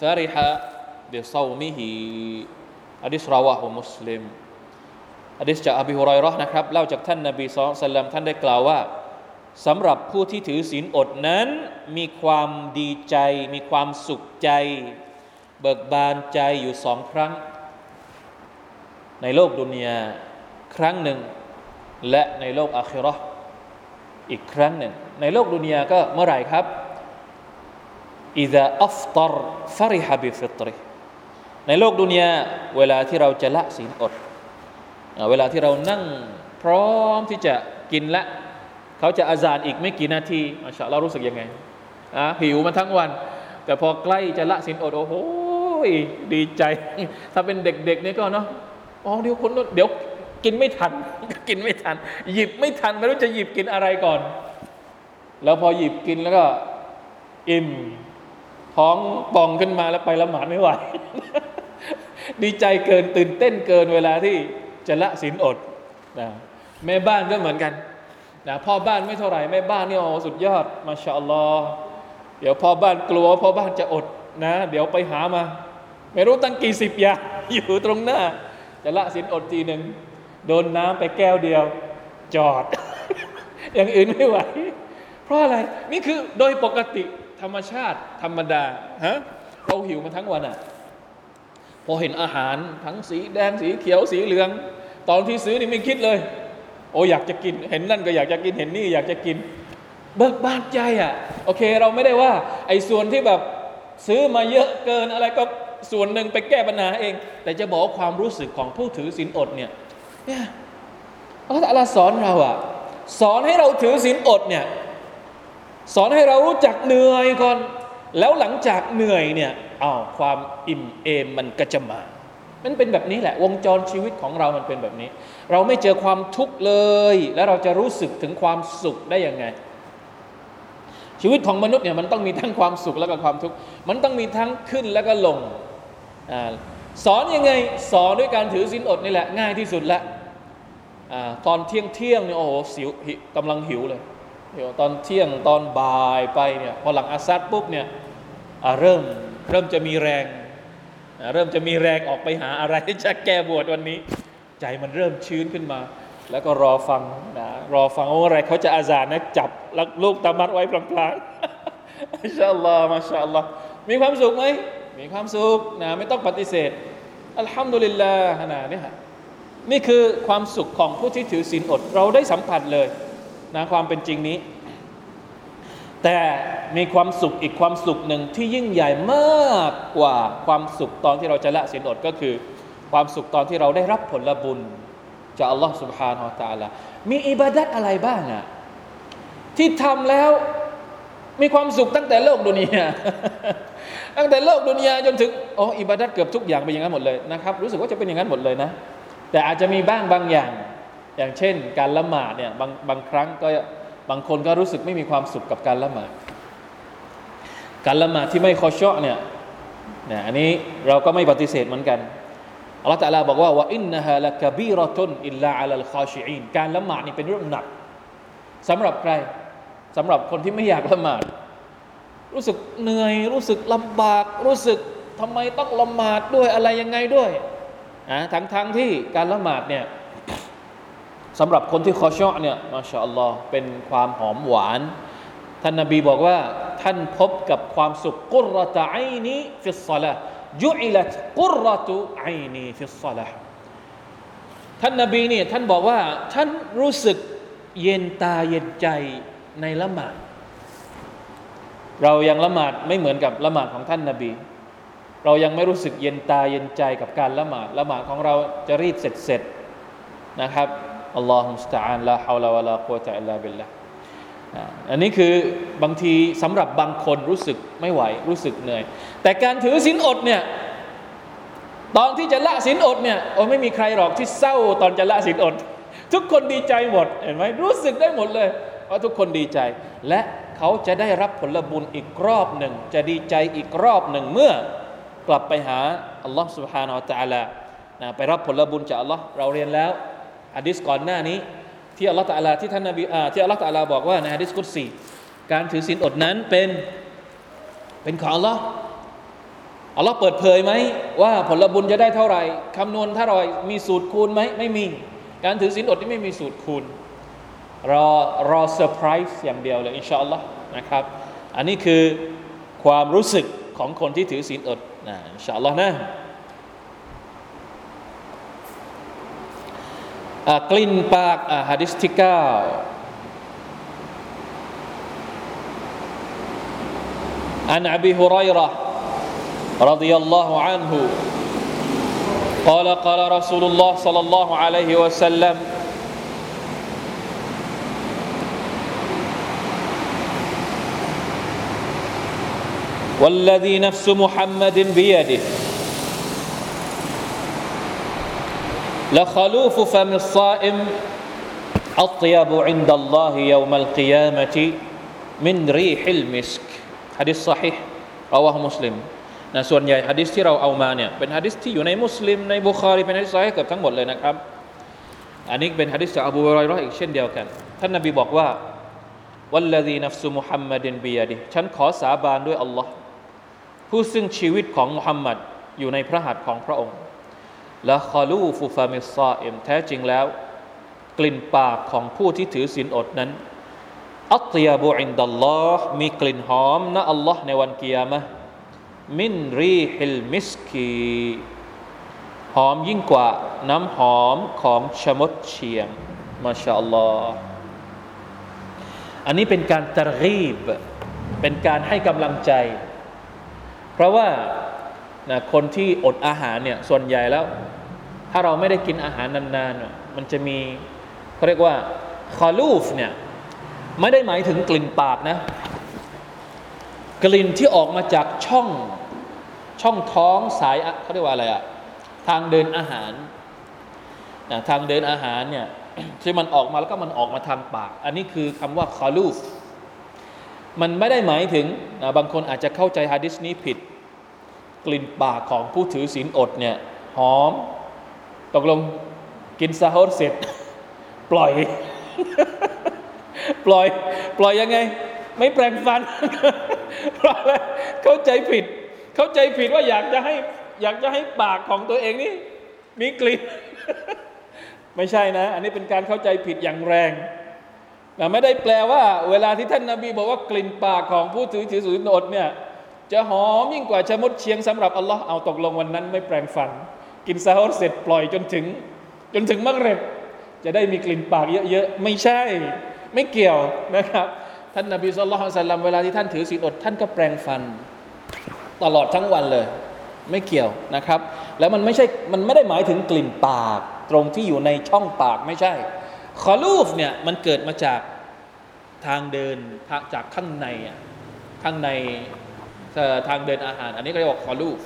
[0.00, 0.48] ฟริฮะ
[1.12, 1.90] บิซามิฮี
[3.04, 4.22] อะดิษราวะฮ์มุสลิม
[5.40, 8.78] อะดิษจากอบิฮุไรเราะห์นะครับเล่าจากท่านนบีสุลต่านท่านได้กล่าวว่า
[9.66, 11.48] สำหรับผู้ที่ถือศีลอดนั้น
[11.96, 13.16] มีความดีใจ
[13.54, 14.50] มีความสุขใจ
[15.60, 17.32] เบิกบานใจอยู่สองครั้ง
[19.22, 19.98] ในโลกดุนยา
[20.76, 21.18] ครั้งหนึ่ง
[22.10, 23.14] และในโลกอาคิรอ
[24.30, 26.64] อีกครั้งหนึ่ง ในโลกดุนยาก็เมื่อไหร่ครับ
[28.38, 29.34] อิดะอัฟตร
[29.76, 30.74] ฟริฮะบิฟิตริ
[31.66, 32.30] ในโลกดุนยา
[32.76, 34.12] เวลาที่เราจะละศีลอด
[35.30, 36.02] เวลาที่เรานั่ง
[36.62, 37.54] พร้อมที่จะ
[37.92, 38.24] กินละ
[38.98, 41.42] เขาจะอาจารอีกไม่กี่นาทีมาชาเรารู้สึกยังไง
[42.16, 43.10] อะหิวมาทั้งวัน
[43.64, 45.14] แต่พอใกล้จะละศีลอด โอ้โห
[46.32, 46.62] ดีใจ
[47.32, 48.46] ถ้าเป็นเด็กๆนี่ก็เนาะ
[49.04, 49.88] อ๋อเดี๋ยวคนเดี๋ยว
[50.44, 50.92] กินไม่ทัน
[51.48, 51.96] กินไม่ทัน
[52.34, 54.20] หยิบไม่ทัน ไม่รู้จะหยิบกินอะไรก่อน
[55.44, 56.44] แล้วพอหยิบกินแล้วก็
[57.50, 57.68] อิ่ม
[58.76, 58.96] ท้อง
[59.34, 60.68] ป่องขึ้นมาแล้วไปละหมาดไม่ไหว
[62.42, 64.36] ดีใจเกินตื่นเต้นเกินเวลาที่
[64.88, 65.56] จะละศีลอด
[66.20, 66.28] นะ
[66.86, 67.72] แม่บ้านก็เหมือนกัน
[68.48, 71.66] นะพ่อบ้านไม่เท่าไหร่แม่บ้านนี่โอ้สุดยอดมาชาอัลลอฮ์
[72.40, 74.06] เดี๋ยวพ่อบ้านกลัวพ่อบ้านจะอด
[74.44, 75.42] นะ เดี๋ยวไปหามา
[76.14, 77.18] ไม่รู้ตั้งกี่สิบอย่าง
[77.52, 78.20] อยู่ตรงหน้า
[78.84, 79.80] จะละศีลอดทีหนึ่ง
[80.46, 81.64] โดนน้ำไปแก้วเดียว
[82.34, 82.64] จอด
[83.74, 84.36] อย่างอื่นไม่ไหว
[85.24, 85.56] เพราะอะไร
[85.92, 87.04] นี่คือโดยปกติ
[87.42, 88.64] ธรรมชาติ ธรรมดา
[89.04, 89.18] ฮะ
[89.66, 90.56] เราหิวมาทั้งวันอะ
[91.86, 94.48] พอเห็นอาหารทั้งสีแดงสีเขียวสีเหลือง
[95.08, 96.18] ตอนที่ซื้อนี่ไม่คิดเลย
[96.92, 99.36] โอ้อยากจะกิน เห็นนั่นก็อยากจะกินเห็นนี่อยากจะกิน
[100.16, 101.12] เบิกบานใจอะ
[101.44, 102.32] โอเค เราไม่ได้ว่า
[102.68, 103.40] ไอ้ส่วนที่แบบ
[104.06, 105.44] ซื้อมาเยอะเกินอะไรก็
[105.92, 109.70] ส่วนหนึ่งไปแก้ปัญหาเอง แต่จะบอกความรู้สึกของผู้ถือศีลอดเนี่ย
[110.26, 110.44] เนี่ย
[111.46, 112.56] อัลลอฮฺสอนเราอะ
[113.20, 114.64] สอนให้เราถือศีลอดเนี่ย
[115.94, 117.58] สอนให้เรารู้จักเหนื่อยก่อน
[118.18, 122.00] แล้วหลังจากเหนื่อยเนี่ยอ้าวความอิ่มเอมมันก็จะมา
[122.64, 125.08] มันเป็นแบบนี้แหละ วงจรชีวิตของเรามันเป็นแบบนี้
[125.50, 126.74] เราไม่เจอความทุกข์เล
[127.14, 129.44] ย แล้วเราจะรู้สึกถึงความสุขได้ยังไง
[131.22, 133.54] ชีวิตของมนุษย์เนี่ยมันต้องมีทั้งความสุขแล้วก็ความทุกข์
[133.88, 135.38] มันต้องมีทั้งขึ้นแล้วก็ลง
[136.32, 136.34] อ
[137.04, 137.52] สอนยังไง
[137.92, 140.00] สอนด้วยการถือศีลอดนี่แหละง่ายที่สุดละ
[141.12, 141.14] อ
[141.46, 142.88] ตอนเที่ยงเที่ยงเนี่ยโอ้โหสิว
[143.36, 144.00] กำลังหิวเลย
[144.54, 147.86] เดี๋ยวตอนเที่ยงตอนบ่ายไปเนี่ยพอหลังอาซัดปุ๊บเนี่ย
[148.80, 149.02] เริ่ม
[149.50, 150.24] เริ่มจะมีแรง
[151.32, 153.98] เริ่มจะมีแรงออกไปหาอะไรจะแก้บวชวันนี้
[154.60, 155.80] ใจมันเริ่มชื้นขึ้นมา
[156.30, 157.02] แล้วก็รอฟัง
[157.38, 163.46] นะรอฟังว่าอะไรเขาจะอาจารนะจับล,ลูกตามัดไว้พลางๆมาชาอัลลอฮ์มาชาอัลลอฮ์
[163.88, 164.44] มีความสุขไหม
[164.98, 166.70] มีความสุขนะไม่ต้องปฏิเสธ
[167.38, 168.94] อัลฮัมดุลิลลาห์นะนี่ฮะ
[169.70, 172.86] นี่คือความสุขของผู้ที่ถือศีลอด เราได้สัมผัสเลย
[173.54, 174.36] นะความเป็นจริงนี้
[176.04, 176.18] แต่
[176.76, 182.34] มีความสุขอีกความสุขหนึ่งที่ยิ่งใหญ่มากกว่าความสุขตอนที่เราจะละสินอดก็คือ
[182.92, 184.58] ความสุขตอนที่เราได้รับผลบุญ
[185.38, 186.68] จากอัลลอฮฺสุบฮานาอตาลา
[187.10, 188.44] มีอิบาดัตอะไรบ้างอะ
[189.56, 190.30] ที่ทำแล้ว
[191.42, 192.86] มีความสุขตั้งแต่โลกดุนียา
[194.18, 198.70] ตั้งแต่โลกดุนียาจนถึงอ๋ออิบาดัตเกือบทุกอย่างเป็นอย่างนั้นหมดเลยนะครับ รู้สึกว่าจะเป็นอย่างนั้นหมดเลยนะ
[199.30, 200.50] แต่อาจจะมีบ้างบางอย่าง
[201.20, 203.48] อย่างเช่น การละหมาดเนี่ยบางบางครั้งก็
[204.10, 206.10] บางคนก็รู้สึกไม่มีความสุขกับการละหมาด
[207.86, 209.18] การละหมาดที่ไม่คอชอเนี่ย
[210.12, 210.50] นะอันนี้
[210.88, 211.98] เราก็ไม่ปฏิเสธเหมือนกัน
[212.82, 217.64] อัลลอฮฺตะลาบอกว่าว่าอินนะฮะละกบีรตุนอิลลาอัลลคอชิอีนการละหมาดนี่เป็นเรื่องหนัก
[218.68, 219.12] สำหรับใคร
[219.96, 221.22] สำหรับคนที่ไม่อยากละหมาด
[222.34, 224.78] รู้สึกเหนื่อยรู้สึกลำบาก รู้สึก
[225.20, 227.30] ทำไมต้องละหมาดด้วยอะไรยังไงด้วย
[228.10, 229.84] อะทั้งทั้งที่การละหมาดเนี่ย
[231.38, 234.80] สำหรับคนที่คอชอเนี่ยมาชาอัลลอฮ์เป็นความหอมหวาน
[235.62, 236.38] ท่านนบีบอกว่า
[236.82, 243.26] ท่านพบกับความสุขقرة عيني في الصلاة جعلت قرة عيني في الصلاة
[244.80, 245.98] ท่านนบีเนี่ยท่านบอกว่า
[246.34, 246.48] ท่าน
[246.80, 247.18] รู้สึก
[247.82, 248.88] เย็นตาเย็นใจ
[249.60, 250.14] ในละหมาด
[252.02, 254.30] เรายังละหมาดไม่เหมือนกับละหมาดของท่านนบี
[255.24, 258.34] เรายังไม่รู้สึกเย็นตาเย็นใจกับการละหมาดละหมาดของเรา
[258.68, 259.42] จะรีบเสร็จเสร็จ
[260.42, 260.68] นะครับ
[261.17, 263.65] อัลลอฮฺมุสตาอันลาฮาวลาวะลากุวะตะอิลลาบิลลา
[264.89, 265.33] อันนี้คือ
[265.83, 268.83] บางทีสำหรับบางคนรู้สึกไม่ไหวรู้สึกเหนื่อย
[269.23, 270.41] แต่การถือศีลอดเนี่ย
[271.97, 275.55] ตอนที่จะละศีลอดเนี่ยโอ้ไม่มีใครหรอกที่เศร้าตอนจะละศีลอด
[276.13, 278.47] ทุกคนดีใจหมดเห็นไหมรู้สึกได้หมดเลย
[278.89, 279.59] ว่าทุกคนดีใจ
[280.07, 280.19] และ
[280.57, 284.51] เขาจะได้รับผลบุญอีกรอบหนึ่ง จะดีใจอีกรอบหนึ่งเมื่อ
[285.27, 285.79] กลับไปหา
[286.23, 287.41] อัลลอฮ์ سبحانه และ تعالى
[288.01, 289.91] นะไปรับผลบุญจากอัลลอฮ์เราเรียนแล้ว
[290.56, 291.38] ฮะดีษก่อนหน้านี้
[291.96, 294.84] ที่อัลลอฮ์ตะลาที่ท่านนบีอ่าที่อัลลอฮ์ตะลาบอกว่าในฮะดิษกุศี
[295.52, 296.68] การถือศีลอดนั้นเป็น
[298.02, 298.60] เป็นของอัลลอฮ์
[299.96, 300.72] อัลลอฮ์เปิดเผยไหม
[301.22, 302.42] ว่าผลบุญจะได้เท่าไหร่
[302.76, 304.86] คำนวณเท่าไหร่มีสูตรคูณไหมไม่มี
[305.44, 306.84] การถือศีลอดนี่ไม่มีสูตรคูณ
[307.92, 308.08] รอ
[308.50, 310.44] รอเซอร์ไพรส์อย่างเดียวเลยอินชาอัลลอฮ์
[310.76, 311.04] นะครับ
[311.56, 312.02] อันนี้คือ
[312.84, 313.46] ความรู้สึก
[313.78, 315.90] ของคนที่ถือศีลอดนะอินชาอัลลอฮ์นะ
[320.71, 322.43] กลิ่นปากฮะดิษที่เก้า
[327.69, 328.67] عن أبي هريرة
[329.81, 330.91] رضي الله عنه
[332.65, 335.55] قال قال رسول الله صلى الله عليه وسلم
[343.21, 345.39] والذي نفس محمد بيده
[349.13, 350.77] لخلوف فم الصائم
[351.97, 354.57] أطيب عند الله يوم القيامة
[355.45, 356.65] من ريح المسك
[357.19, 357.75] حديث صحيح
[358.33, 358.95] رواه مسلم
[359.55, 364.35] นะส่วนใหญ่ฮะดิษที่เราเอามาเนี่ยเป็นฮะดิษที่อยู่ในมุสลิมในบุคารีเป็นฮะดิษซอฮีเกือบทั้งหมดเลยนะครับ
[365.51, 367.45] อันนี้เป็นฮะดิษจากอบูฮุไรเราะห์อีกเช่นเดียวกัน
[367.79, 368.47] ท่านนบีบอกว่า
[369.53, 372.91] วัลลดีนัฟซุมุฮัมมัดินบียดิฉันขอสาบานด้วยอัลลอฮ์
[373.89, 375.37] ผู้ซึ่งชีวิตของมุฮัมมัด
[375.79, 377.18] อยู่ในพระหัตถ์ของพระองค์ แ
[377.88, 380.26] لخلوف فم الصائم แท้จริงแล้ว
[381.18, 383.30] กลิ่นปากของผู้ที่ถือศีลอดนั้น
[384.34, 388.20] أطيب عند الله มีกลิ่นหอมณ อัลลอฮ์ในวันกิยามะ
[389.18, 390.90] من ريح المسك
[392.54, 393.28] หอมยิ่งกว่า
[393.70, 395.88] น้ำหอมของชะมดเชียง
[396.44, 397.34] มาชาอัลลอฮ์
[399.26, 400.58] อันนี้เป็นการตรีบ
[401.40, 402.52] เป็นการให้กำลังใจ
[403.94, 404.28] เพราะว่า
[405.30, 407.44] นะคนที่อดอาหารเนี่ยส่วนใหญ่แล้ว
[408.32, 410.58] ถ้าเราไม่ได้กินอาหารนานๆมันจะมี
[411.36, 411.74] เขาเรียกว่า
[412.36, 413.12] คอลูฟเนี่ย
[414.00, 415.36] ไม่ได้หมายถึงกลิ่นปากนะ
[417.24, 418.68] กลิ่นที่ออกมาจากช่อง
[419.82, 421.62] ช่องท้องสายเขาเรียกว่าอะไรอะ
[422.28, 423.12] ทางเดินอาหาร
[424.50, 425.66] นะทางเดินอาหารเนี่ย
[426.22, 429.36] ที่มันออกมาแล้วก็มันออกมาทางปาก อันนี้คือคำว่าคอลูฟ
[430.80, 431.66] มันไม่ได้หมายถึง
[432.02, 433.76] นะบางคนอาจจะเข้าใจฮะดิษนี้ผิด
[434.86, 436.76] กลิ่นปากของผู้ถือศีลอดเนี่ย
[437.18, 437.52] หอม
[438.54, 438.78] ตกลง
[439.60, 440.34] กินซาฮอร์เสร็จ
[441.30, 441.52] ปล่อย
[443.66, 443.86] ปล่อย
[444.38, 444.78] ปล่อยยังไง
[445.38, 446.00] ไม่แปรงฟัน
[447.16, 447.52] เพราะอะไร
[448.04, 448.64] เข้าใจผิด
[449.16, 450.34] เข้าใจผิดว่าอยากจะให้
[450.82, 452.32] อยากจะให้ปากของตัวเองนี่
[453.00, 453.40] มีกลิ่น
[454.96, 457.12] ไม่ใช่นะ อันนี้เป็นการเข้าใจผิดอย่างแรง
[458.16, 462.48] แต่ไม่ได้แปลว่า เวลาที่ท่านนาบีบอกว่ากลิ่นปากของผู้ถือถือศีลอดเนี่ย
[463.12, 466.70] จะหอมยิ่งกว่าชะมดเชียงสำหรับอัลลอฮ์เอาตกลงวันนั้นไม่แปรงฟัน
[467.26, 468.64] กินซาฮอรเสร็จปล่อยจนถึง
[469.34, 469.98] จนถึงมักเร็บ
[470.64, 472.40] จะได้มีกลิ่นปากเยอะๆ ไม่ใช่
[473.14, 473.58] ไม่เกี่ยว
[473.96, 474.26] นะครับ
[474.74, 477.62] ท่านนาบีสุลต่านเวลาที่ท่านถือศีลอด ท่านก็แปรงฟัน
[478.84, 479.66] ตลอดทั้งวันเลย
[480.30, 481.20] ไม่เกี่ยวนะครับ
[481.58, 485.72] แล้วมันไม่ใช่มันไม่ได้หมายถึงกลิ่นปาก ตรงที่อยู่ในช่องปากไม่ใช่
[486.42, 488.00] คอลูฟเนี่ยมันเกิดมาจาก
[489.06, 489.56] ทางเดิน
[490.14, 490.66] จากข้างใน
[491.62, 491.90] ข้างใน
[493.28, 494.80] ทางเดินอาหาร อันนี้ก็เรียกว่าคอลูฟ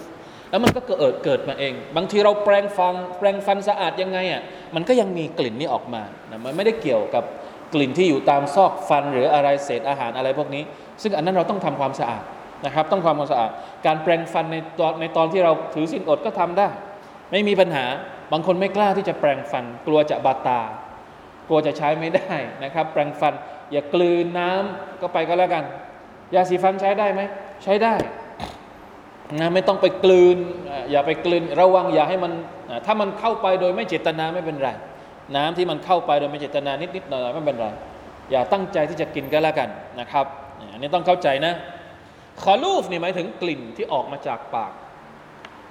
[0.51, 4.43] แล้วมันก็เกิดเกิดมาเอง บางทีเราแปรงฟันแปรงฟันสะอาดยังไงอะ
[4.75, 7.25] มันก็ยังมีกลิ่นนี้ออกมานะมันไม่ได้เกี่ยวกับ
[7.75, 10.62] กลิ่นที่อยู่ตามซอกฟันหรืออะไรเศษอาหารอะไรพวกนี้
[11.03, 12.23] ซึ่งอันนั้นเราต้องทำความสะอาด
[12.64, 13.51] นะครับ ต้องความสะอาด
[13.87, 16.69] การแปรงฟันในตอนในตอนที่เราถือสินอดก็ทำได้
[17.31, 17.85] ไม่มีปัญหา
[18.33, 20.61] บางคนไม่กล้าที่จะแปรงฟัน กลัวจะบาดตา
[21.49, 23.35] กลัวจะใช้ไม่ได้นะครับ แปรงฟัน
[23.73, 25.64] อย่ากลืนน้ำก็ไปก็แล้วกัน
[26.35, 27.23] ยาสีฟันใช้ได้ไหม
[27.62, 27.95] ใช้ได้
[29.40, 30.37] นะไม่ต้องไปกลืน
[30.90, 32.33] อย่าไปกลืนระวังอย่าให้มัน
[32.87, 34.71] ถ้ามันเข้าไปโดยไม่เจตนาไม่เป็นไร
[35.37, 37.67] น้ำที่มันเข้าไปโดยไม่เจตนานิดๆหน่อยๆไม่เป็นไร
[38.31, 39.69] อย่าตั้งใจที่จะกินก็แล้วกัน
[40.01, 40.27] นะครับ
[40.73, 41.55] อันนี้ต้องเข้าใจนะ
[42.43, 44.73] ขอลูฟนี่หมายถึงกลิ่นที่ออกมาจากปาก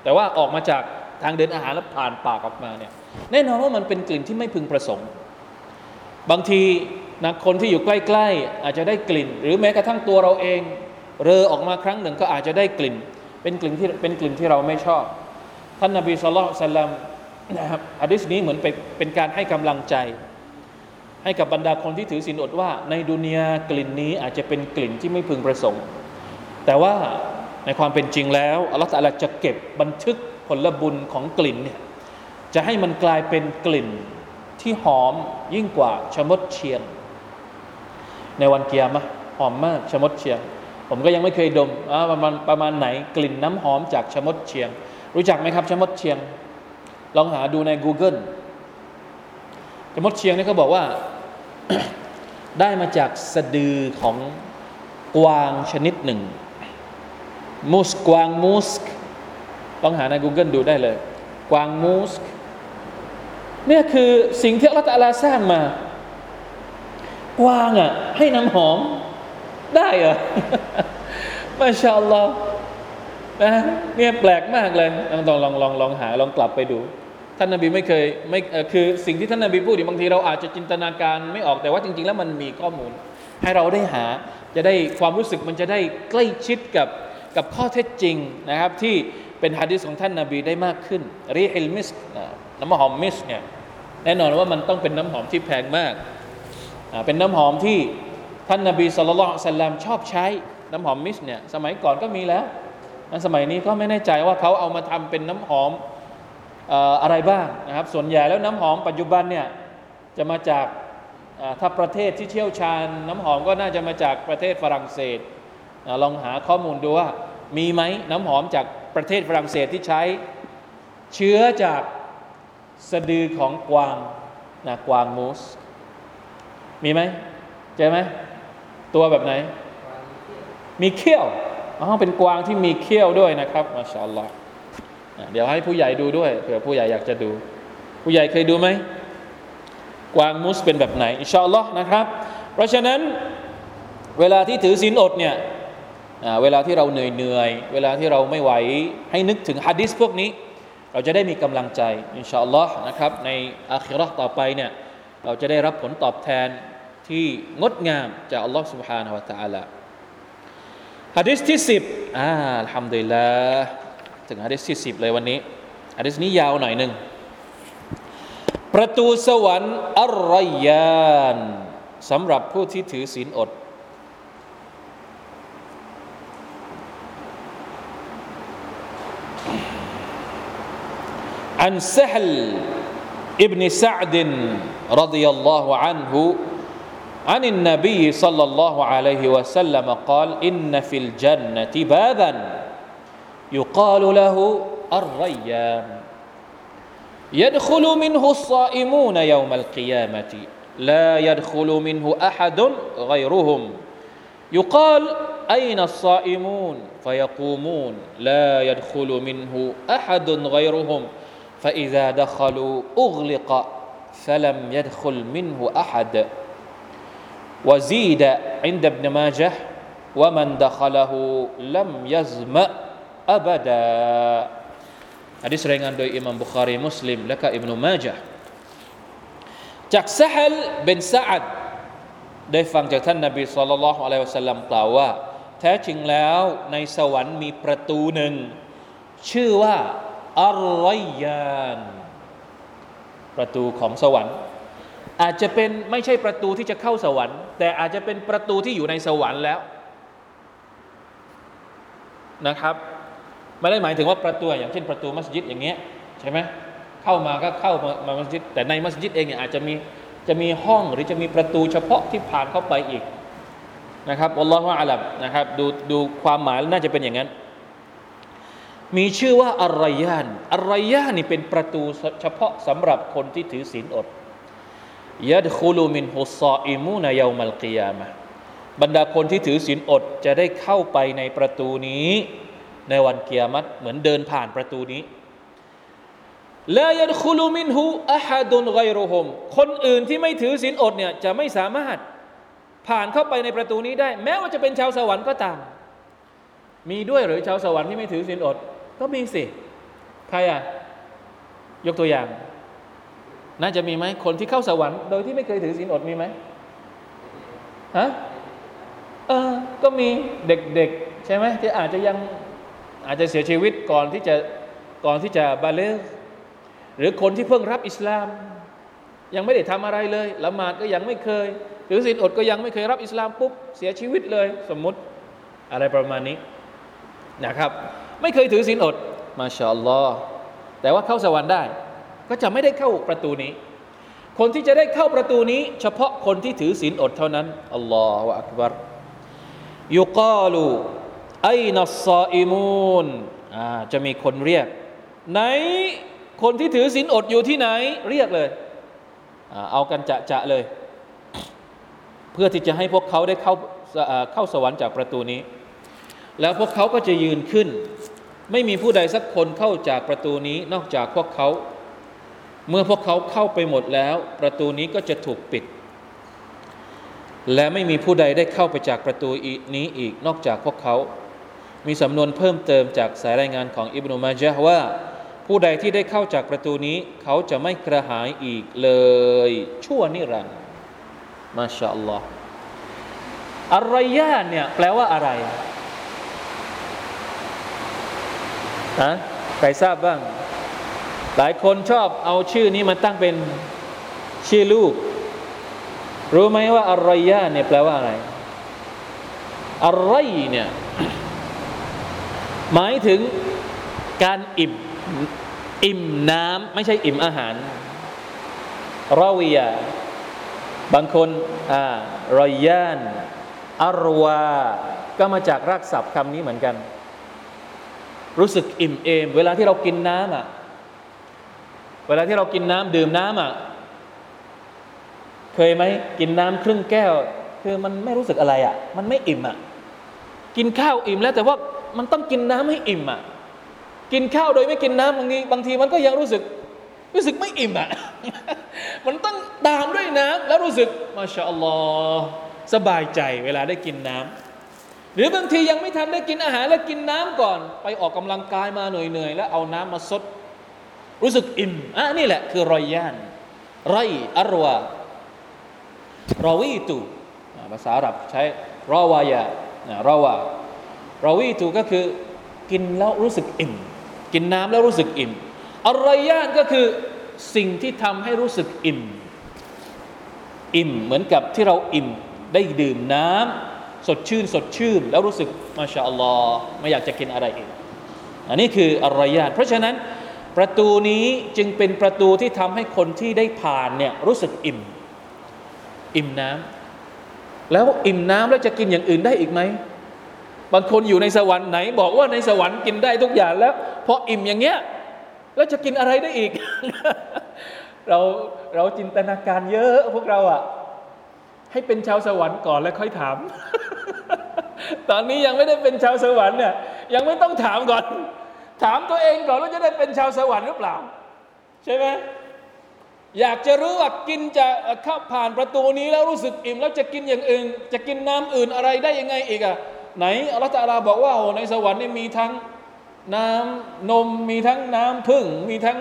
[0.04, 0.84] แต่ว่าออกมาจาก
[1.24, 2.92] ทางเดินอาหารแล้วผ่านปากออกมาเนี่ย
[3.32, 5.08] แน่นอนว่ามันเป็นกลิ่นที่ไม่พึงประสงค์
[6.32, 6.62] บางที
[7.24, 10.62] นะคนที่อยู่ใกล้ ๆ อาจจะได้กลิ่น หรือแม้กระทั่งตัวเราเอง
[11.24, 12.96] เรอออกมาครั้งหนึ่งก็อาจจะได้กลิ่น
[13.44, 15.04] เป็นกลิ่นที่เป็นกลิ่นที่เราไม่ชอบ
[15.80, 16.90] ท่านนบีสุลต่านลัม
[17.58, 19.96] นะครับอะดิษนี้เหมือนเป็นเป็นการให้กำลังใจ
[21.24, 25.84] ให้กับบรรดาคนที่ถือศีลอดว่า ในดุนยากลิ่นนี้อาจจะเป็นกลิ่นที่ไม่พึงประสงค์
[26.66, 26.94] แต่ว่า
[27.66, 31.80] ในความเป็นจริงแล้วอัลลอฮฺจะเก็บบันทึกผลบุญของกลิ่นเนี่ย
[32.54, 33.88] จะให้มันกลายเป็นกลิ่น
[34.62, 35.14] ที่หอม
[35.56, 36.82] ยิ่งกว่าชมดเชียง
[38.40, 39.04] ในวันเกียร์มะ
[39.38, 40.40] หอมมากชมดเชียง
[40.96, 41.70] ผมก็ยังไม่เคยดม
[42.12, 44.70] ประมาณประมาณไหนกลิ่นน้ำหอมจากชมดเชียง
[45.16, 46.18] รู้จักไหมครับชมดเชียง
[47.18, 48.18] ลองหาดูใน Google
[49.94, 50.84] ชมดเชียงนี่เขาบอกว่า
[52.60, 54.18] ได้มาจากสะดือของ
[55.18, 56.20] กวางชนิดหนึ่ง
[57.72, 58.68] มูสกวางมูส
[59.84, 60.96] ต้องหาใน Google ดูได้เลย
[61.52, 62.12] กวางมูส
[63.68, 64.12] เนี่ยคือ
[64.44, 65.62] สิ่งที่อัลลอฮฺสร้างมา
[67.42, 68.80] กวางอะให้น้ำหอม
[69.78, 70.16] ได้เหรอ
[71.60, 72.32] มาชาอัลลอฮ์
[73.42, 73.52] นะ
[73.98, 74.90] เนี่ยแปลกมากเลย
[75.28, 76.80] ลองลองลองลองหาลองกลับไปดู
[77.38, 78.40] ท่านนาบีไม่เคยไม่
[78.74, 82.92] คือสิ่งที่ท่านนาบีพูดบางทีเราอาจจะจินตนาการไม่ออกแต่ว่าจริง ๆ แล้วมันมีข้อมูล
[83.42, 84.06] ให้เราได้หา
[84.56, 85.80] จะได้ความรู้สึกมันจะได้
[86.12, 86.88] ใกล้ชิดกับ
[87.36, 88.16] กับข้อเท็จจริง
[88.50, 88.96] นะครับ ที่
[89.40, 91.02] เป็นฮะดิษของท่านนาบีได้มากขึ้น
[91.38, 91.88] ريح المسك
[92.60, 93.42] น้ำหอม مسك เนี่ย
[94.06, 95.94] แน่นอนว่ามันต้องเป็นน้ำหอมที่แพงมาก
[97.06, 97.78] เป็นน้ำหอมที่
[98.48, 100.26] ท่านนาบี صلى الله عليه وسلم ชอบใช้
[100.72, 102.46] น้ำหอม مسك เนี่ยสมัยก่อนก็มีแล้ว
[103.26, 105.72] สมัยนี้ก็ไม่แน่ใจว่าเขาเอามาทำเป็นน้ำหอม
[107.04, 109.48] อะไรบ้างนะครับ ส่วนใหญ่แล้วน้ำหอมปัจจุบันเนี่ย
[110.18, 110.66] จะมาจาก
[111.60, 115.20] ถ้าประเทศที่เชี่ยวชาญ น้ำหอมก็น่าจะมาจากประเทศฝรั่งเศส
[116.04, 117.10] ลองหาข้อมูลดูว่า
[117.58, 120.02] มีไหมน้ำหอมจากประเทศฝรั่งเศสที่ใช้
[121.16, 121.82] เชื้อจาก
[122.92, 123.98] สะดือของกวาง
[124.68, 125.40] นะกวางมูส
[126.84, 127.02] มีไหม
[127.78, 127.98] เจอไหม
[128.96, 129.34] ตัวแบบไหน
[130.82, 131.26] มีเขี้ยว
[131.80, 134.32] อ๋อเป็นกวางที่มีเขี้ยวด้วยนะครับมาชาอัลลอฮ์
[135.32, 137.30] เดี๋ยวให้ผู้ใหญ่ดูด้วยเผื่อผู้ใหญ่อยากจะดู
[138.04, 138.68] ผู้ใหญ่เคยดูไหม
[140.16, 142.06] กวางมูสเป็นแบบไหนอินชาอัลลอฮ์นะครับ
[142.54, 143.00] เพราะฉะนั้น
[144.20, 145.36] เวลาที่ถือศีลอดเนี่ย
[146.42, 148.52] เวลาที่เราเหนื่อยเหนื่อยเวลาที่เราไม่ไหว
[149.12, 150.30] ให้นึกถึงฮะดิษพวกนี้
[150.94, 151.82] เราจะได้มีกำลังใจ
[152.18, 153.30] อินชาอัลลอฮ์นะครับใน
[153.72, 154.72] อาคิรอต่อไปเนี่ย
[155.26, 156.48] เราจะได้รับผลตอบแทน
[157.09, 157.27] ที่
[157.61, 159.63] งดงามจากอัลลอฮ์ سبحانه และ تعالى
[161.17, 161.83] ฮะดิษที่สิบ
[162.19, 163.29] อ่าอัลฮัมดุลิลละ
[164.29, 165.39] ถึงฮะดิษที่สิบเลยวันนี้
[165.99, 166.93] ฮะดิษนี้ยาวหน่อยหนึ่ง
[168.75, 171.39] ประตูสวรรค์อัลรยาน
[172.11, 173.51] สำหรับผู้ที่ถือศีลอด
[181.65, 182.29] عن سهل
[183.47, 184.17] ابن سعد
[185.03, 186.13] رضي الله عنه
[187.28, 192.60] عن النبي صلى الله عليه وسلم قال إن في الجنة بابا
[193.52, 196.00] يقال له الريان
[197.34, 200.34] يدخل منه الصائمون يوم القيامة
[200.80, 202.62] لا يدخل منه أحد
[202.98, 203.72] غيرهم.
[204.52, 205.10] يقال
[205.52, 211.04] أين الصائمون؟ فيقومون لا يدخل منه أحد غيرهم.
[211.60, 213.68] فإذا دخلوا أغلق
[214.14, 216.26] فلم يدخل منه أحد.
[217.65, 218.23] وزيد
[218.65, 219.53] عند ابن ماجه
[220.17, 221.13] ومن دخله
[221.59, 222.67] لم يزمأ
[223.29, 223.85] أبدا
[225.45, 228.15] ฮะดิษรายงานโดยอิมามบุคารีมุสลิมและก็อิบนุมาจา
[229.95, 231.45] จากซะฮัลเบนซาอัด
[232.53, 235.09] ได้ฟังจากท่านนบีสุลต่านละฮ์อะลัยฮิวะสัลลัมกล่าวว่า
[235.61, 236.41] แท้จริงแล้ว
[236.73, 238.35] ในสวรรค์มีประตูหนึ่ง
[239.31, 239.77] ชื่อว่า
[240.45, 241.81] อัลลอยาน
[243.37, 244.35] ประตูของสวรรค์
[245.22, 249.60] อาจจะเป็นไม่ใช่ประตูที่จะเข้าสวรรค์ แต่อาจจะเป็นประตูที่อยู่ในสวรรค์แล้ว
[252.48, 252.76] นะครับ
[253.60, 255.78] ไม่ได้หมายถึงว่าประตูอย่างเช่นประตูมัสยิดอย่างเงี้ย
[256.20, 256.40] ใช่ไหม
[257.04, 257.74] เข้ามาก็เข้า
[258.08, 259.74] มามัสยิด แต่ในมัสยิดเองเนี่ยอาจจะมี
[260.28, 263.04] จะมีห้องหรือจะมีประตูเฉพาะที่ผ่านเข้าไปอีก
[264.10, 267.30] นะครับอัลลอฮฺว่าอัลับนะครับดูดูความหมายน่าจะเป็นอย่างนั้น
[268.98, 271.82] มีชื่อว่าอารยานอารยานนี่เป็นประตู
[272.22, 274.06] เฉพาะสำหรับคนที่ถือศีลอด
[275.32, 278.08] ยัดคูลูมินฮุสซาอิมูนายามัลกิยามะ
[278.82, 282.10] บรรดาคนที่ถือศีลอดจะได้เข้าไปในประตูนี้
[282.90, 285.02] ในวันเกียรติเหมือนเดินผ่านประตูนี้
[286.78, 289.26] ลายัดคูลูมินฮูอะฮัดุนไกรุฮม
[289.58, 291.98] คนอื่นที่ไม่ถือศีลอดเนี่ยจะไม่สามารถ
[292.88, 295.58] ผ่านเข้าไปในประตูนี้ได้ แม้ว่าจะเป็นชาวสวรรค์ก็ตาม
[296.90, 298.58] มีด้วยหรือชาวสวรรค์ที่ไม่ถือศีลอด
[299.00, 299.44] ก็มีสิ
[300.30, 300.62] ใครอะ
[301.88, 302.28] ยกตัวอย่าง
[303.62, 306.24] น่าจะมีไหมคนที่เข้าสวรรค์โดยที่ไม่เคยถือศีลอดมีไหม
[307.98, 308.08] ฮะ
[309.28, 309.52] เออ
[309.84, 310.10] ก็มี
[310.48, 312.18] เด็กๆใช่ไหมที่อาจจะยัง
[313.08, 314.36] อาจจะเสียชีวิตก่อนที่จะ
[315.06, 316.00] ก่อนที่จะบาเลก
[316.98, 318.28] หรือคนที่เพิ่งรับอิสลาม
[319.36, 321.48] ยังไม่ได้ทำอะไรเลยละหมาดก็ยังไม่เคย
[321.90, 324.98] ถือศีลอดก็ยังไม่เคยรับอิสลามปุ๊บเสียชีวิตเลย สมมุติ
[325.72, 326.38] อะไรประมาณนี้
[327.46, 327.72] นะครับ
[328.22, 328.96] ไม่เคยถือศีลอด
[329.40, 330.16] มาชาอัลลอฮ์
[330.82, 331.64] แต่ว่าเข้าสวรรค์ได้
[332.30, 333.52] ก็จะไม่ได้เข้าประตูนี้
[334.40, 338.72] คนที่จะได้เข้าประตูนี้ เฉพาะคนที่ถือศีลอดเท่านั้นอัลลอฮฺอักบาร
[339.98, 340.66] ยุกาลู
[341.44, 343.08] ไอนัสซาอิมูน
[343.92, 344.68] จะมีคนเรียก
[345.32, 345.42] ไหน
[346.44, 347.68] คนที่ถือศีลอดอยู่ที่ไหน
[348.10, 348.48] เรียกเลย
[349.72, 350.64] เอากันจะจะเลย
[352.34, 353.54] เพื่อที่จะให้พวกเขาได้เข้า
[354.34, 355.40] เข้าสวรรค์จากประตูนี้
[356.42, 357.68] แล้วพวกเขาก็จะยืนขึ้น
[358.52, 361.48] ไม่มีผู้ใดสักคนเข้าจากประตูนี้ นอกจากพวกเขา
[362.70, 365.64] เมื่อพวกเขาเข้าไปหมดแล้ว ประตูนี้ก็จะถูกปิด
[367.54, 369.30] และไม่มีผู้ใดได้เข้าไปจากประตู
[369.76, 370.96] นี้อีกนอกจากพวกเขา
[371.88, 374.80] มีสำนวนเพิ่มเติมจากสายรายงานของอิบนุมาจาว่า
[375.48, 378.90] ผู้ใดที่ได้เข้าจากประตูนี้ เขาจะไม่กระหายอีกเล
[379.50, 379.52] ย
[379.86, 380.56] ชั่วนิรันดร์
[381.58, 382.26] มาชาอัลลอฮ์
[383.76, 385.30] อารยาเนี่ยแปลว่าอะไร
[389.02, 389.12] ฮะ
[389.58, 390.20] ใครทราบบ้าง
[391.38, 393.36] หลายคนชอบเอาชื่อนี้มาตั้งเป็น
[394.50, 394.94] ชื่อลูก
[396.36, 398.12] รู้ไหมว่าอารยาเนี่ยแปลว่าอะไร
[399.86, 400.14] อะไร
[400.52, 400.68] เนี่ย
[402.74, 403.20] หมายถึง
[404.24, 404.74] การอิ่ม
[405.86, 407.54] อิ่มน้ำไม่ใช่อิ่มอาหาร
[409.20, 409.70] รอวียา
[410.94, 411.30] บางคน
[411.72, 411.84] อ่า
[412.38, 413.00] รอยยาน
[413.84, 414.46] อารวา
[415.20, 416.76] ก็มาจากรากศัพท์คำนี้เหมือนกัน
[418.40, 420.46] รู้สึกอิ่มเอม เวลาที่เรากินน้ำอะ
[422.08, 423.52] เวลาที่เรากินน้ำดื่มน้ำอะ
[425.56, 425.84] เคยไหม
[426.20, 427.14] กินน้ำครึ่งแก้ว
[427.64, 429.56] คือมันไม่รู้สึกอะไรอะ มันไม่อิ่มอะ
[430.58, 431.56] กินข้าวอิ่มแล้วแต่ว่า
[431.98, 433.20] มันต้องกินน้ำให้อิ่มอะ
[434.14, 436.42] กินข้าวโดยไม่กินน้ำบางทีบางทีมันก็ยังรู้สึก
[437.16, 437.90] รู้สึกไม่อิ่มอะ
[439.06, 439.36] มันต้อง
[439.68, 441.76] ตามด้วยน้ำแล้วรู้สึกมาชาอัลลอ
[442.16, 442.24] ฮ์
[442.74, 450.22] สบายใจเวลาได้กินน้ำหรือบางทียังไม่ทันได้กินอาหารแล้วกินน้ำก่อน ไปออกกำลังกายมาเหนื่อยๆแล้วเอาน้ำมาซด
[451.24, 453.16] รู้สึกอิ่มอะนี่แหละคือรอยย่าน
[453.90, 453.98] ไร
[454.38, 454.76] อรวา
[456.46, 456.98] รอวีตู
[457.72, 458.42] ภาษาอาหรับใช้
[458.92, 459.44] รอวายา
[460.08, 460.36] รอวา
[461.26, 462.04] รอวีตูก็คือ
[462.72, 463.74] กินแล้วรู้สึกอิ่ม
[464.34, 465.32] กินน้ำแล้วรู้สึกอิ่ม
[465.88, 466.86] อะไรย่านก็คือ
[467.56, 469.00] สิ่งที่ทำให้รู้สึกอิ่ม
[470.76, 472.08] อิ่มเหมือนกับที่เราอิ่ม
[472.54, 477.70] ได้ดื่มน้ำสดชื่นสดชื่น แล้วรู้สึกมาชาอัลลอฮ์ไม่อยากจะกินอะไรอีก
[478.50, 479.96] อันนี้คืออะไรยานเพราะฉะนั้น
[480.58, 481.26] ประตูนี้
[481.58, 484.80] จึงเป็นประตูที่ทำให้คนที่ได้ผ่านเนี่ยรู้สึกอิ่ม
[486.16, 489.62] อิ่มน้ำแล้วอิ่มน้ำแล้วจะกินอย่างอื่นได้อีกไหม
[490.74, 493.74] บางคนอยู่ในสวรรค์ไหน บอกว่าในสวรรค์กินได้ทุกอย่างแล้ว
[494.08, 494.78] พออิ่มอย่างเงี้ย
[495.56, 496.52] แล้วจะกินอะไรได้อีก
[498.10, 498.20] เรา
[498.76, 500.62] เราจินตนาการเยอะพวกเราอะ
[501.72, 503.38] ให้เป็นชาวสวรรค์ก่อนแล้วค่อยถาม
[505.10, 506.74] ตอนนี้ยังไม่ได้เป็นชาวสวรรค์เนี่ย
[507.14, 508.04] ยังไม่ต้องถามก่อน
[508.84, 510.96] ถามตัวเองก่อนว่าจะได้เป็นชาวสวรรค์หรือเปล่า
[511.86, 512.06] ใช่ไหม
[513.40, 514.68] อยากจะรู้ว่ากินจะ
[515.04, 519.76] เข้าผ่านประตูนี้แล้วรู้สึกอิ่ม แล้วจะกินอย่างอื่น จะกินน้ำอื่นอะไรได้ยังไงอีกอะ
[520.18, 522.52] ไหนอัลลอฮฺตาลาบอกว่าโอ้ในสวรรค์นี่มีทั้ง
[523.36, 525.98] น้ำนมมีทั้งน้ำพึ่ง มีทั้ง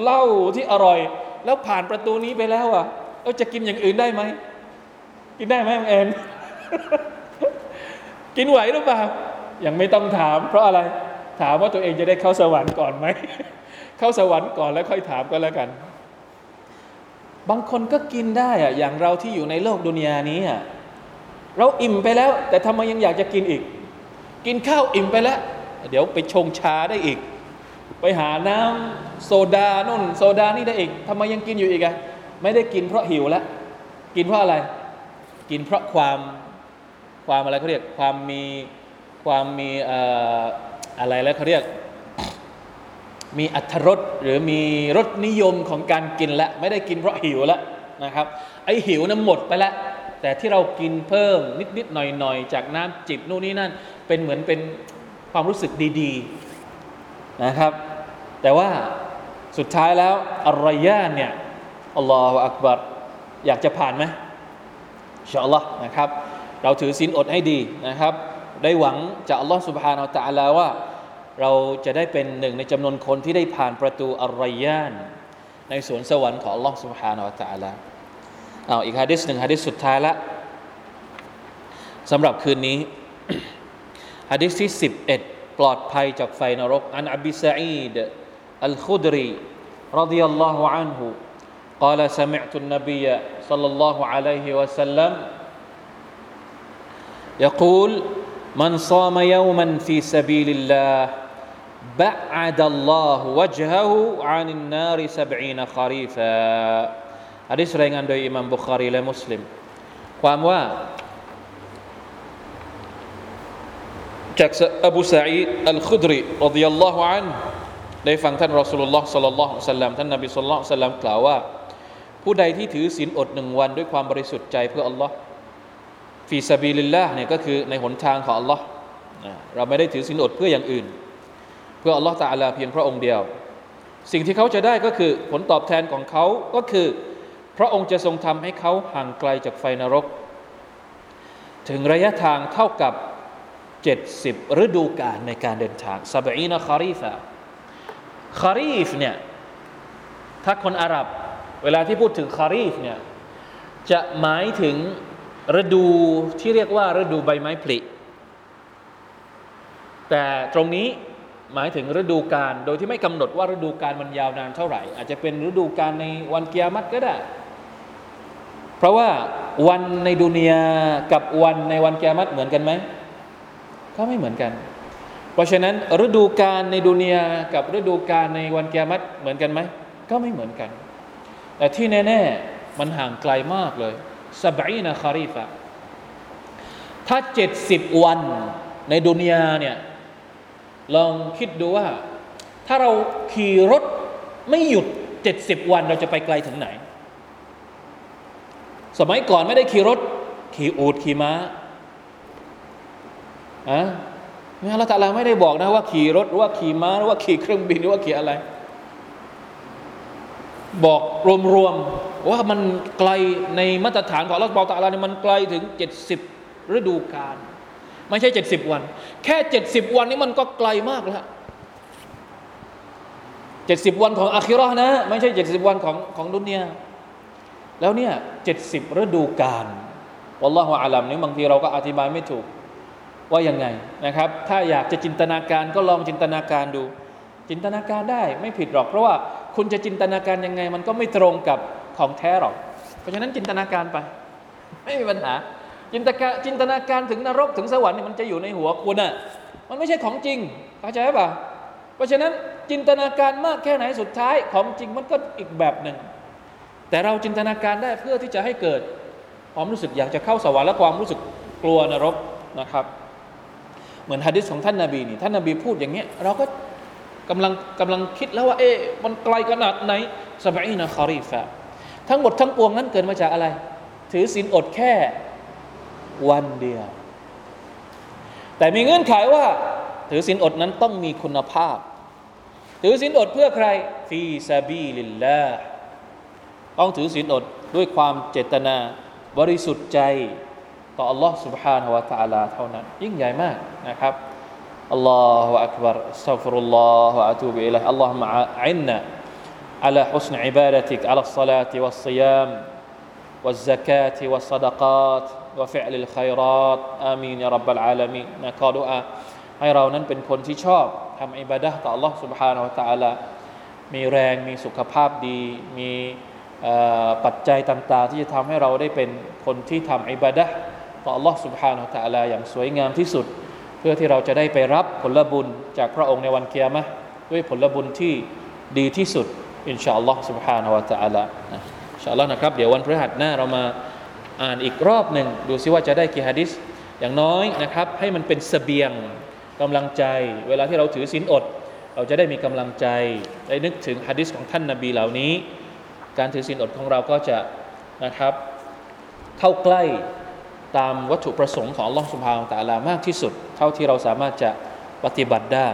[0.00, 0.22] เหล้า
[0.54, 0.98] ที่อร่อย
[1.44, 2.86] แล้วผ่านประตูนี้ไปแล้วอะ
[3.22, 4.22] เราจะกินอย่างอื่นได้ไหม
[5.38, 6.08] กินได้ไหมเอ็น
[8.36, 9.00] กินไหวหรือเปล่า
[9.64, 10.80] ยังไม่ต้องถาม เพราะอะไร
[11.40, 13.06] ถามว่าตัวเองจะได้เข้าสวรรค์ก่อนไหม
[13.98, 15.68] เข้าสวรรค์ก่อนแล้วค่อยถามก็แล้วกัน
[17.50, 20.60] บางคนก็กินได้อะอย่างเราที่อยู่ในโลกดุนยานี้อะ
[21.58, 23.62] เราอิ่มไปแล้ว แต่ทำไมยังอยากจะกินอีก
[24.46, 25.38] กินข้าวอิ่มไปแล้ว
[25.90, 27.18] เดี๋ยวไปชงชาได้อีก
[28.00, 31.94] ไปหาน้ำโซดาโน่น โซดานี่ได้อีกทำไมยังกินอยู่อีกอะ
[32.42, 33.44] ไม่ได้กินเพราะหิวแล้ว
[34.16, 34.54] กินเพราะอะไร
[35.50, 36.18] กินเพราะความ
[37.26, 38.42] ความอะไรเขาเรียกความมี
[39.24, 41.62] ความมีเอะไรแล้วเขาเรียก
[43.38, 44.60] มีอัตรสหรือมี
[44.96, 47.60] รสนิยมของการกินละไม่ได้กินเพราะหิวแล้ว
[48.04, 48.26] นะครับ
[48.64, 49.72] ไอหิวนั้นหมดไปแล้ว
[50.20, 51.38] แต่ที่เรากินเพิ่ม
[51.76, 53.70] นิดๆหน่อยๆ จากน้ำจิบนู่นนี่นั่น
[54.06, 54.60] เป็นเหมือนเป็น
[55.32, 57.72] ความรู้สึกดีๆนะครับ
[58.42, 58.68] แต่ว่า
[59.58, 60.14] สุดท้ายแล้ว
[60.46, 61.32] อัลรยานเนี่ย
[61.96, 62.78] อัลลอฮฺอักบัร
[63.46, 64.04] อยากจะผ่านไหม
[65.22, 66.08] อินชาอัลลอฮ์นะครับ
[66.62, 68.14] เราถือศีลอดให้ดีนะครับ
[68.63, 68.97] ได้หวัง
[69.27, 70.69] จากอัลลอฮ์ سبحانه และ تعالى ว่า
[71.41, 71.51] เรา
[71.85, 74.93] จะได้เป็นหนึ่งในจำนวนคนที่ได้ผ่านประตูอัลรอยาน
[75.69, 77.71] ในสวนสวรรค์ของอัลลอฮ์ سبحانه และ تعالى
[78.67, 80.13] เอาอีกฮะดิษหนึ่งฮะดิษสุดท้ายละ
[82.11, 82.77] สำหรับคืนนี้
[84.31, 84.69] ฮะดิษที่
[85.15, 87.97] 11 ปลอดภัยจากไฟนรก อันอบิซาอีด
[88.65, 89.29] อัลคุดรี
[90.01, 90.99] رضي الله عنه
[91.83, 93.05] قال سمعت النبي
[93.49, 95.11] صلى الله عليه وسلم
[97.45, 97.91] يقول
[98.55, 101.09] من صام يوما في سبيل الله
[101.99, 103.91] بعد الله وجهه
[104.23, 107.01] عن النار سبعين خريفا
[107.51, 109.41] ฮะดิษรายงานโดยอิมามบุคารีและมุสลิม
[110.21, 110.61] ความว่า
[114.39, 114.51] จาก
[114.87, 117.25] อบูสาอีดอัลคุดรีรดิยัลลอฮุอัน
[118.05, 121.37] ได้ฟังท่านรอสูลุลลอฮ์สัลลัลลอฮุอะลัยฮิวะสัลลัมท่านนบีสัลลัลลอฮุอะลัยฮิวะสัลลัมกล่าวว่า
[122.23, 125.13] ผู้ใดที่ถือศีลอดหนึ่งวันด้วยความบริสุทธิ์ใจเพื่ออัลลอฮ์
[126.28, 128.64] ฟีซาบีลิลลาเนี่ยก็คือในหนทางของอัลลอฮ์
[129.54, 130.86] เราไม่ได้ถือศีลอดเพื่ออย่างอื่น
[131.80, 133.20] เพื่ออัลลอฮ์ตาอาลาเพียงพระองค์เดียว
[134.12, 136.24] สิ่งที่เขาจะได้ก็คือผลตอบแทนของเขา
[136.54, 136.86] ก็คือ
[137.58, 140.04] พระองค์จะทรงทำให้เขาห่างไกลจากไฟนรก
[141.68, 142.94] ถึงระยะทางเท่ากับ
[143.76, 149.14] 70 ฤดูกาลในการเดินทางسبعين خريفا خريف เนี่ย
[150.44, 151.06] ถ้าคนอาหรับ
[151.64, 152.98] เวลาที่พูดถึง خريف เนี่ย
[153.90, 154.76] จะหมายถึง
[155.60, 155.84] ฤดู
[156.40, 157.78] ที่เรียกว่าฤดูใบไม้ผลิ
[160.10, 160.24] แต่
[160.54, 160.86] ตรงนี้
[161.54, 167.14] หมายถึงฤดูกาลโดยที่ไม่กำหนดว่าฤดูกาลมันยาวนานเท่าไหร่ อาจจะเป็นฤดูกาลในวันเกียรติก็ได้
[168.78, 169.08] เพราะว่า
[169.68, 170.62] วันในดุนยา
[171.12, 172.72] กับวันในวันเกียรติเหมือนกันไหม
[173.96, 174.52] ก็ไม่เหมือนกัน
[175.34, 175.74] เพราะฉะนั้น
[176.04, 177.24] ฤดูกาลในดุนยา
[177.54, 179.60] กับฤดูกาลในวันเกียรติเหมือนกันไหม
[180.10, 180.70] ก็ไม่เหมือนกัน
[181.58, 182.20] แต่ที่แน่
[182.50, 183.94] ๆ มันห่างไกลมากเลย
[184.44, 185.44] สบายนะคารีฟะ
[187.08, 188.18] ถ้าเจ็ดสิบวัน
[188.90, 189.76] ในดุนยาเนี่ย
[190.94, 191.86] ลองคิดดูว่า
[192.66, 192.90] ถ้าเรา
[193.32, 193.82] ขี่รถ
[194.50, 194.86] ไม่หยุด
[195.22, 196.68] เจ็ดสิบวันเราจะไปไกลถึงไหน
[198.98, 199.98] สมัยก่อนไม่ได้ขี่รถ
[200.56, 201.32] ขี่อูดขี่ม้า
[203.70, 203.80] อะ
[204.62, 208.32] นี่ลลอฮฺตาลาไม่ได้บอกนะว่าขี่รถหรือว่าขี่ม้าหรือว่าขี่เครื่องบินหรือว่าขี่อะไร
[210.84, 211.00] บอก
[211.54, 212.60] รวมๆว่ามัน
[212.98, 213.10] ไกล
[213.56, 216.20] ในมาตรฐานของอัลลอฮฺตาลาเนี่ยมันไกลถึงเจ็ดสิบ
[216.76, 217.36] ฤดูกาล
[218.10, 218.82] ไม่ใช่เจ็ดสิบวัน
[219.24, 221.24] แค่เจ็ดสิบวันนี้มันก็ไกลมากแล้ว
[223.66, 226.60] เจ็ดสิบวันของอาคิรอนะ ไม่ใช่เจ็ดสิบวันของของดุนเนีย
[227.80, 228.12] แล้วเนี่ย
[228.44, 229.66] เจ็ดสิบฤดูกาล
[230.42, 232.44] วัลลอฮฺอาลัมนี้บางทีเราก็อธิบายไม่ถูก
[233.32, 233.66] ว่ายังไง
[234.06, 236.84] นะครับ ถ้าอยากจะจินตนาการก็ลองจินตนาการดู
[237.50, 239.14] จินตนาการได้ไม่ผิดหรอก เพราะว่า
[239.56, 241.58] คุณจะจินตนาการยังไง มันก็ไม่ตรงกับ
[241.98, 242.54] ของแท้หรอก
[243.00, 243.96] เพราะฉะนั้นจินตนาการไป
[244.84, 245.32] ไม่มีปัญหา
[245.92, 249.12] จินตนาจินตนาการถึงนรกถึงสวรรค์มันจะอยู่ในหัวคุณอะ
[249.68, 250.38] มันไม่ใช่ของจริง
[250.80, 251.28] เข้าใจป่ะ
[251.96, 252.32] เพราะฉะนั้น
[252.70, 255.96] จินตนาการมากแค่ไหนสุดท้ายของจริงมันก็อีกแบบหนึ่ง
[256.90, 258.80] แต่เราจินตนาการได้เพื่อที่จะให้เกิด
[259.54, 261.18] ความรู้สึกอยากจะเข้าสวรรค์และความรู้สึก
[261.64, 262.14] กลัวนรก
[262.60, 262.84] นะครับ
[264.04, 266.44] เหมือนฮะดิษของท่านนาบีนี่ท่านนาบีพูดอย่างเงี้ยเราก็
[267.30, 269.92] กำลังกำลังคิดแล้วว่า เอ๊ะมันไกลขนาดไหน
[270.44, 271.42] สบายนะคารีฟะ
[272.08, 273.46] ทั้งหมดทั้งปวงนั้นเกิดมาจากอะไร
[274.12, 274.92] ถือศีลอดแค่
[276.28, 276.86] วันเดียว
[278.58, 279.46] แต่มีเงื่อนไขว่า
[280.10, 281.76] ถือศีลอดนั้นต้องมีคุณภาพ
[282.82, 283.66] ถือศีลอดเพื่อใคร
[284.08, 285.42] ฟีซาบีลิลลา
[286.78, 287.44] ต้องถือศีลอด
[287.76, 288.76] ด้วยความเจตนา
[289.38, 290.00] บริสุทธิ์ใจ
[290.96, 293.56] ต่อ Allah Subhanahu wa Taala เท่านั้น ยิ่งใหญ่มาก
[293.88, 294.14] นะครับ
[294.93, 298.27] อัลลอฮฺอักบารอัสตัฟุรุลลอฮฺอะตูบิอิลัยอัลลอฮฺมะ
[298.61, 298.97] อินนะ
[299.85, 302.49] على حسن عبادتك على الصلاة والصيام
[303.43, 308.99] والزكاة والصدقات وفعل الخيرات آمين يا رب العالمين นะขอดุอา
[309.59, 310.85] ให้เรานั้นเป็นคนที่ชอบ
[311.19, 313.11] ทำอิบาดะต่อ Allah سبحانه และ تعالى
[313.93, 315.39] มีแรงมีสุขภาพดี
[315.77, 315.91] มี
[317.25, 319.09] ปัจจัยต่างๆ ที่จะทำให้เราได้เป็น
[319.45, 320.45] คนที่ทำอิบาดะ
[321.05, 323.44] ต่อ Allah سبحانه และ تعالى อย่างสวยงามที่สุด เ
[323.85, 325.47] พื่อที่เราจะได้ไปรับผลบุญ
[325.77, 326.85] จากพระองค์ในวันเกียรติ
[327.31, 328.13] ด้วยผลบุญที่
[328.77, 329.27] ดีที่สุด
[329.69, 331.23] อินชาอัลลอฮ์ سبحانه และ تعالى
[331.93, 333.63] อินชาอัลลอฮ์นะครับ เดี๋ยววันพฤหัสหน้าเรามา
[334.41, 336.49] อ่านอีกรอบหนึ่งดูซิว่าจะได้กี่ฮะดิษ
[336.99, 338.91] อย่างน้อยนะครับ ให้มันเป็นเสบียง
[339.61, 340.03] กำลังใจ
[340.49, 341.43] เวลาที่เราถือศีลอด
[341.95, 342.87] เราจะได้มีกำลังใจ
[343.47, 345.31] ได้นึกถึงฮะดิษของท่านนาบีเหล่านี้
[346.19, 347.37] การถือศีลอดของเราก็จะ
[348.05, 348.33] นะครับ
[349.39, 349.83] เข้าใกล้
[350.77, 354.51] ตามวัตถุประสงค์ของ Allah سبحانه และ تعالى มากที่สุด เท่าที่เราสามารถจะ
[355.03, 355.69] ปฏิบัติได้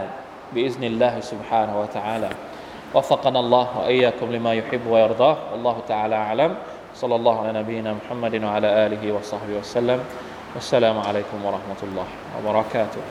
[0.54, 2.30] بإذن الله سبحانه وتعالى
[2.94, 6.50] وفقنا الله وإياكم لما يحب ويرضاه والله تعالى أعلم
[6.94, 10.00] صلى الله على نبينا محمد وعلى آله وصحبه وسلم
[10.54, 13.02] والسلام عليكم ورحمة الله وبركاته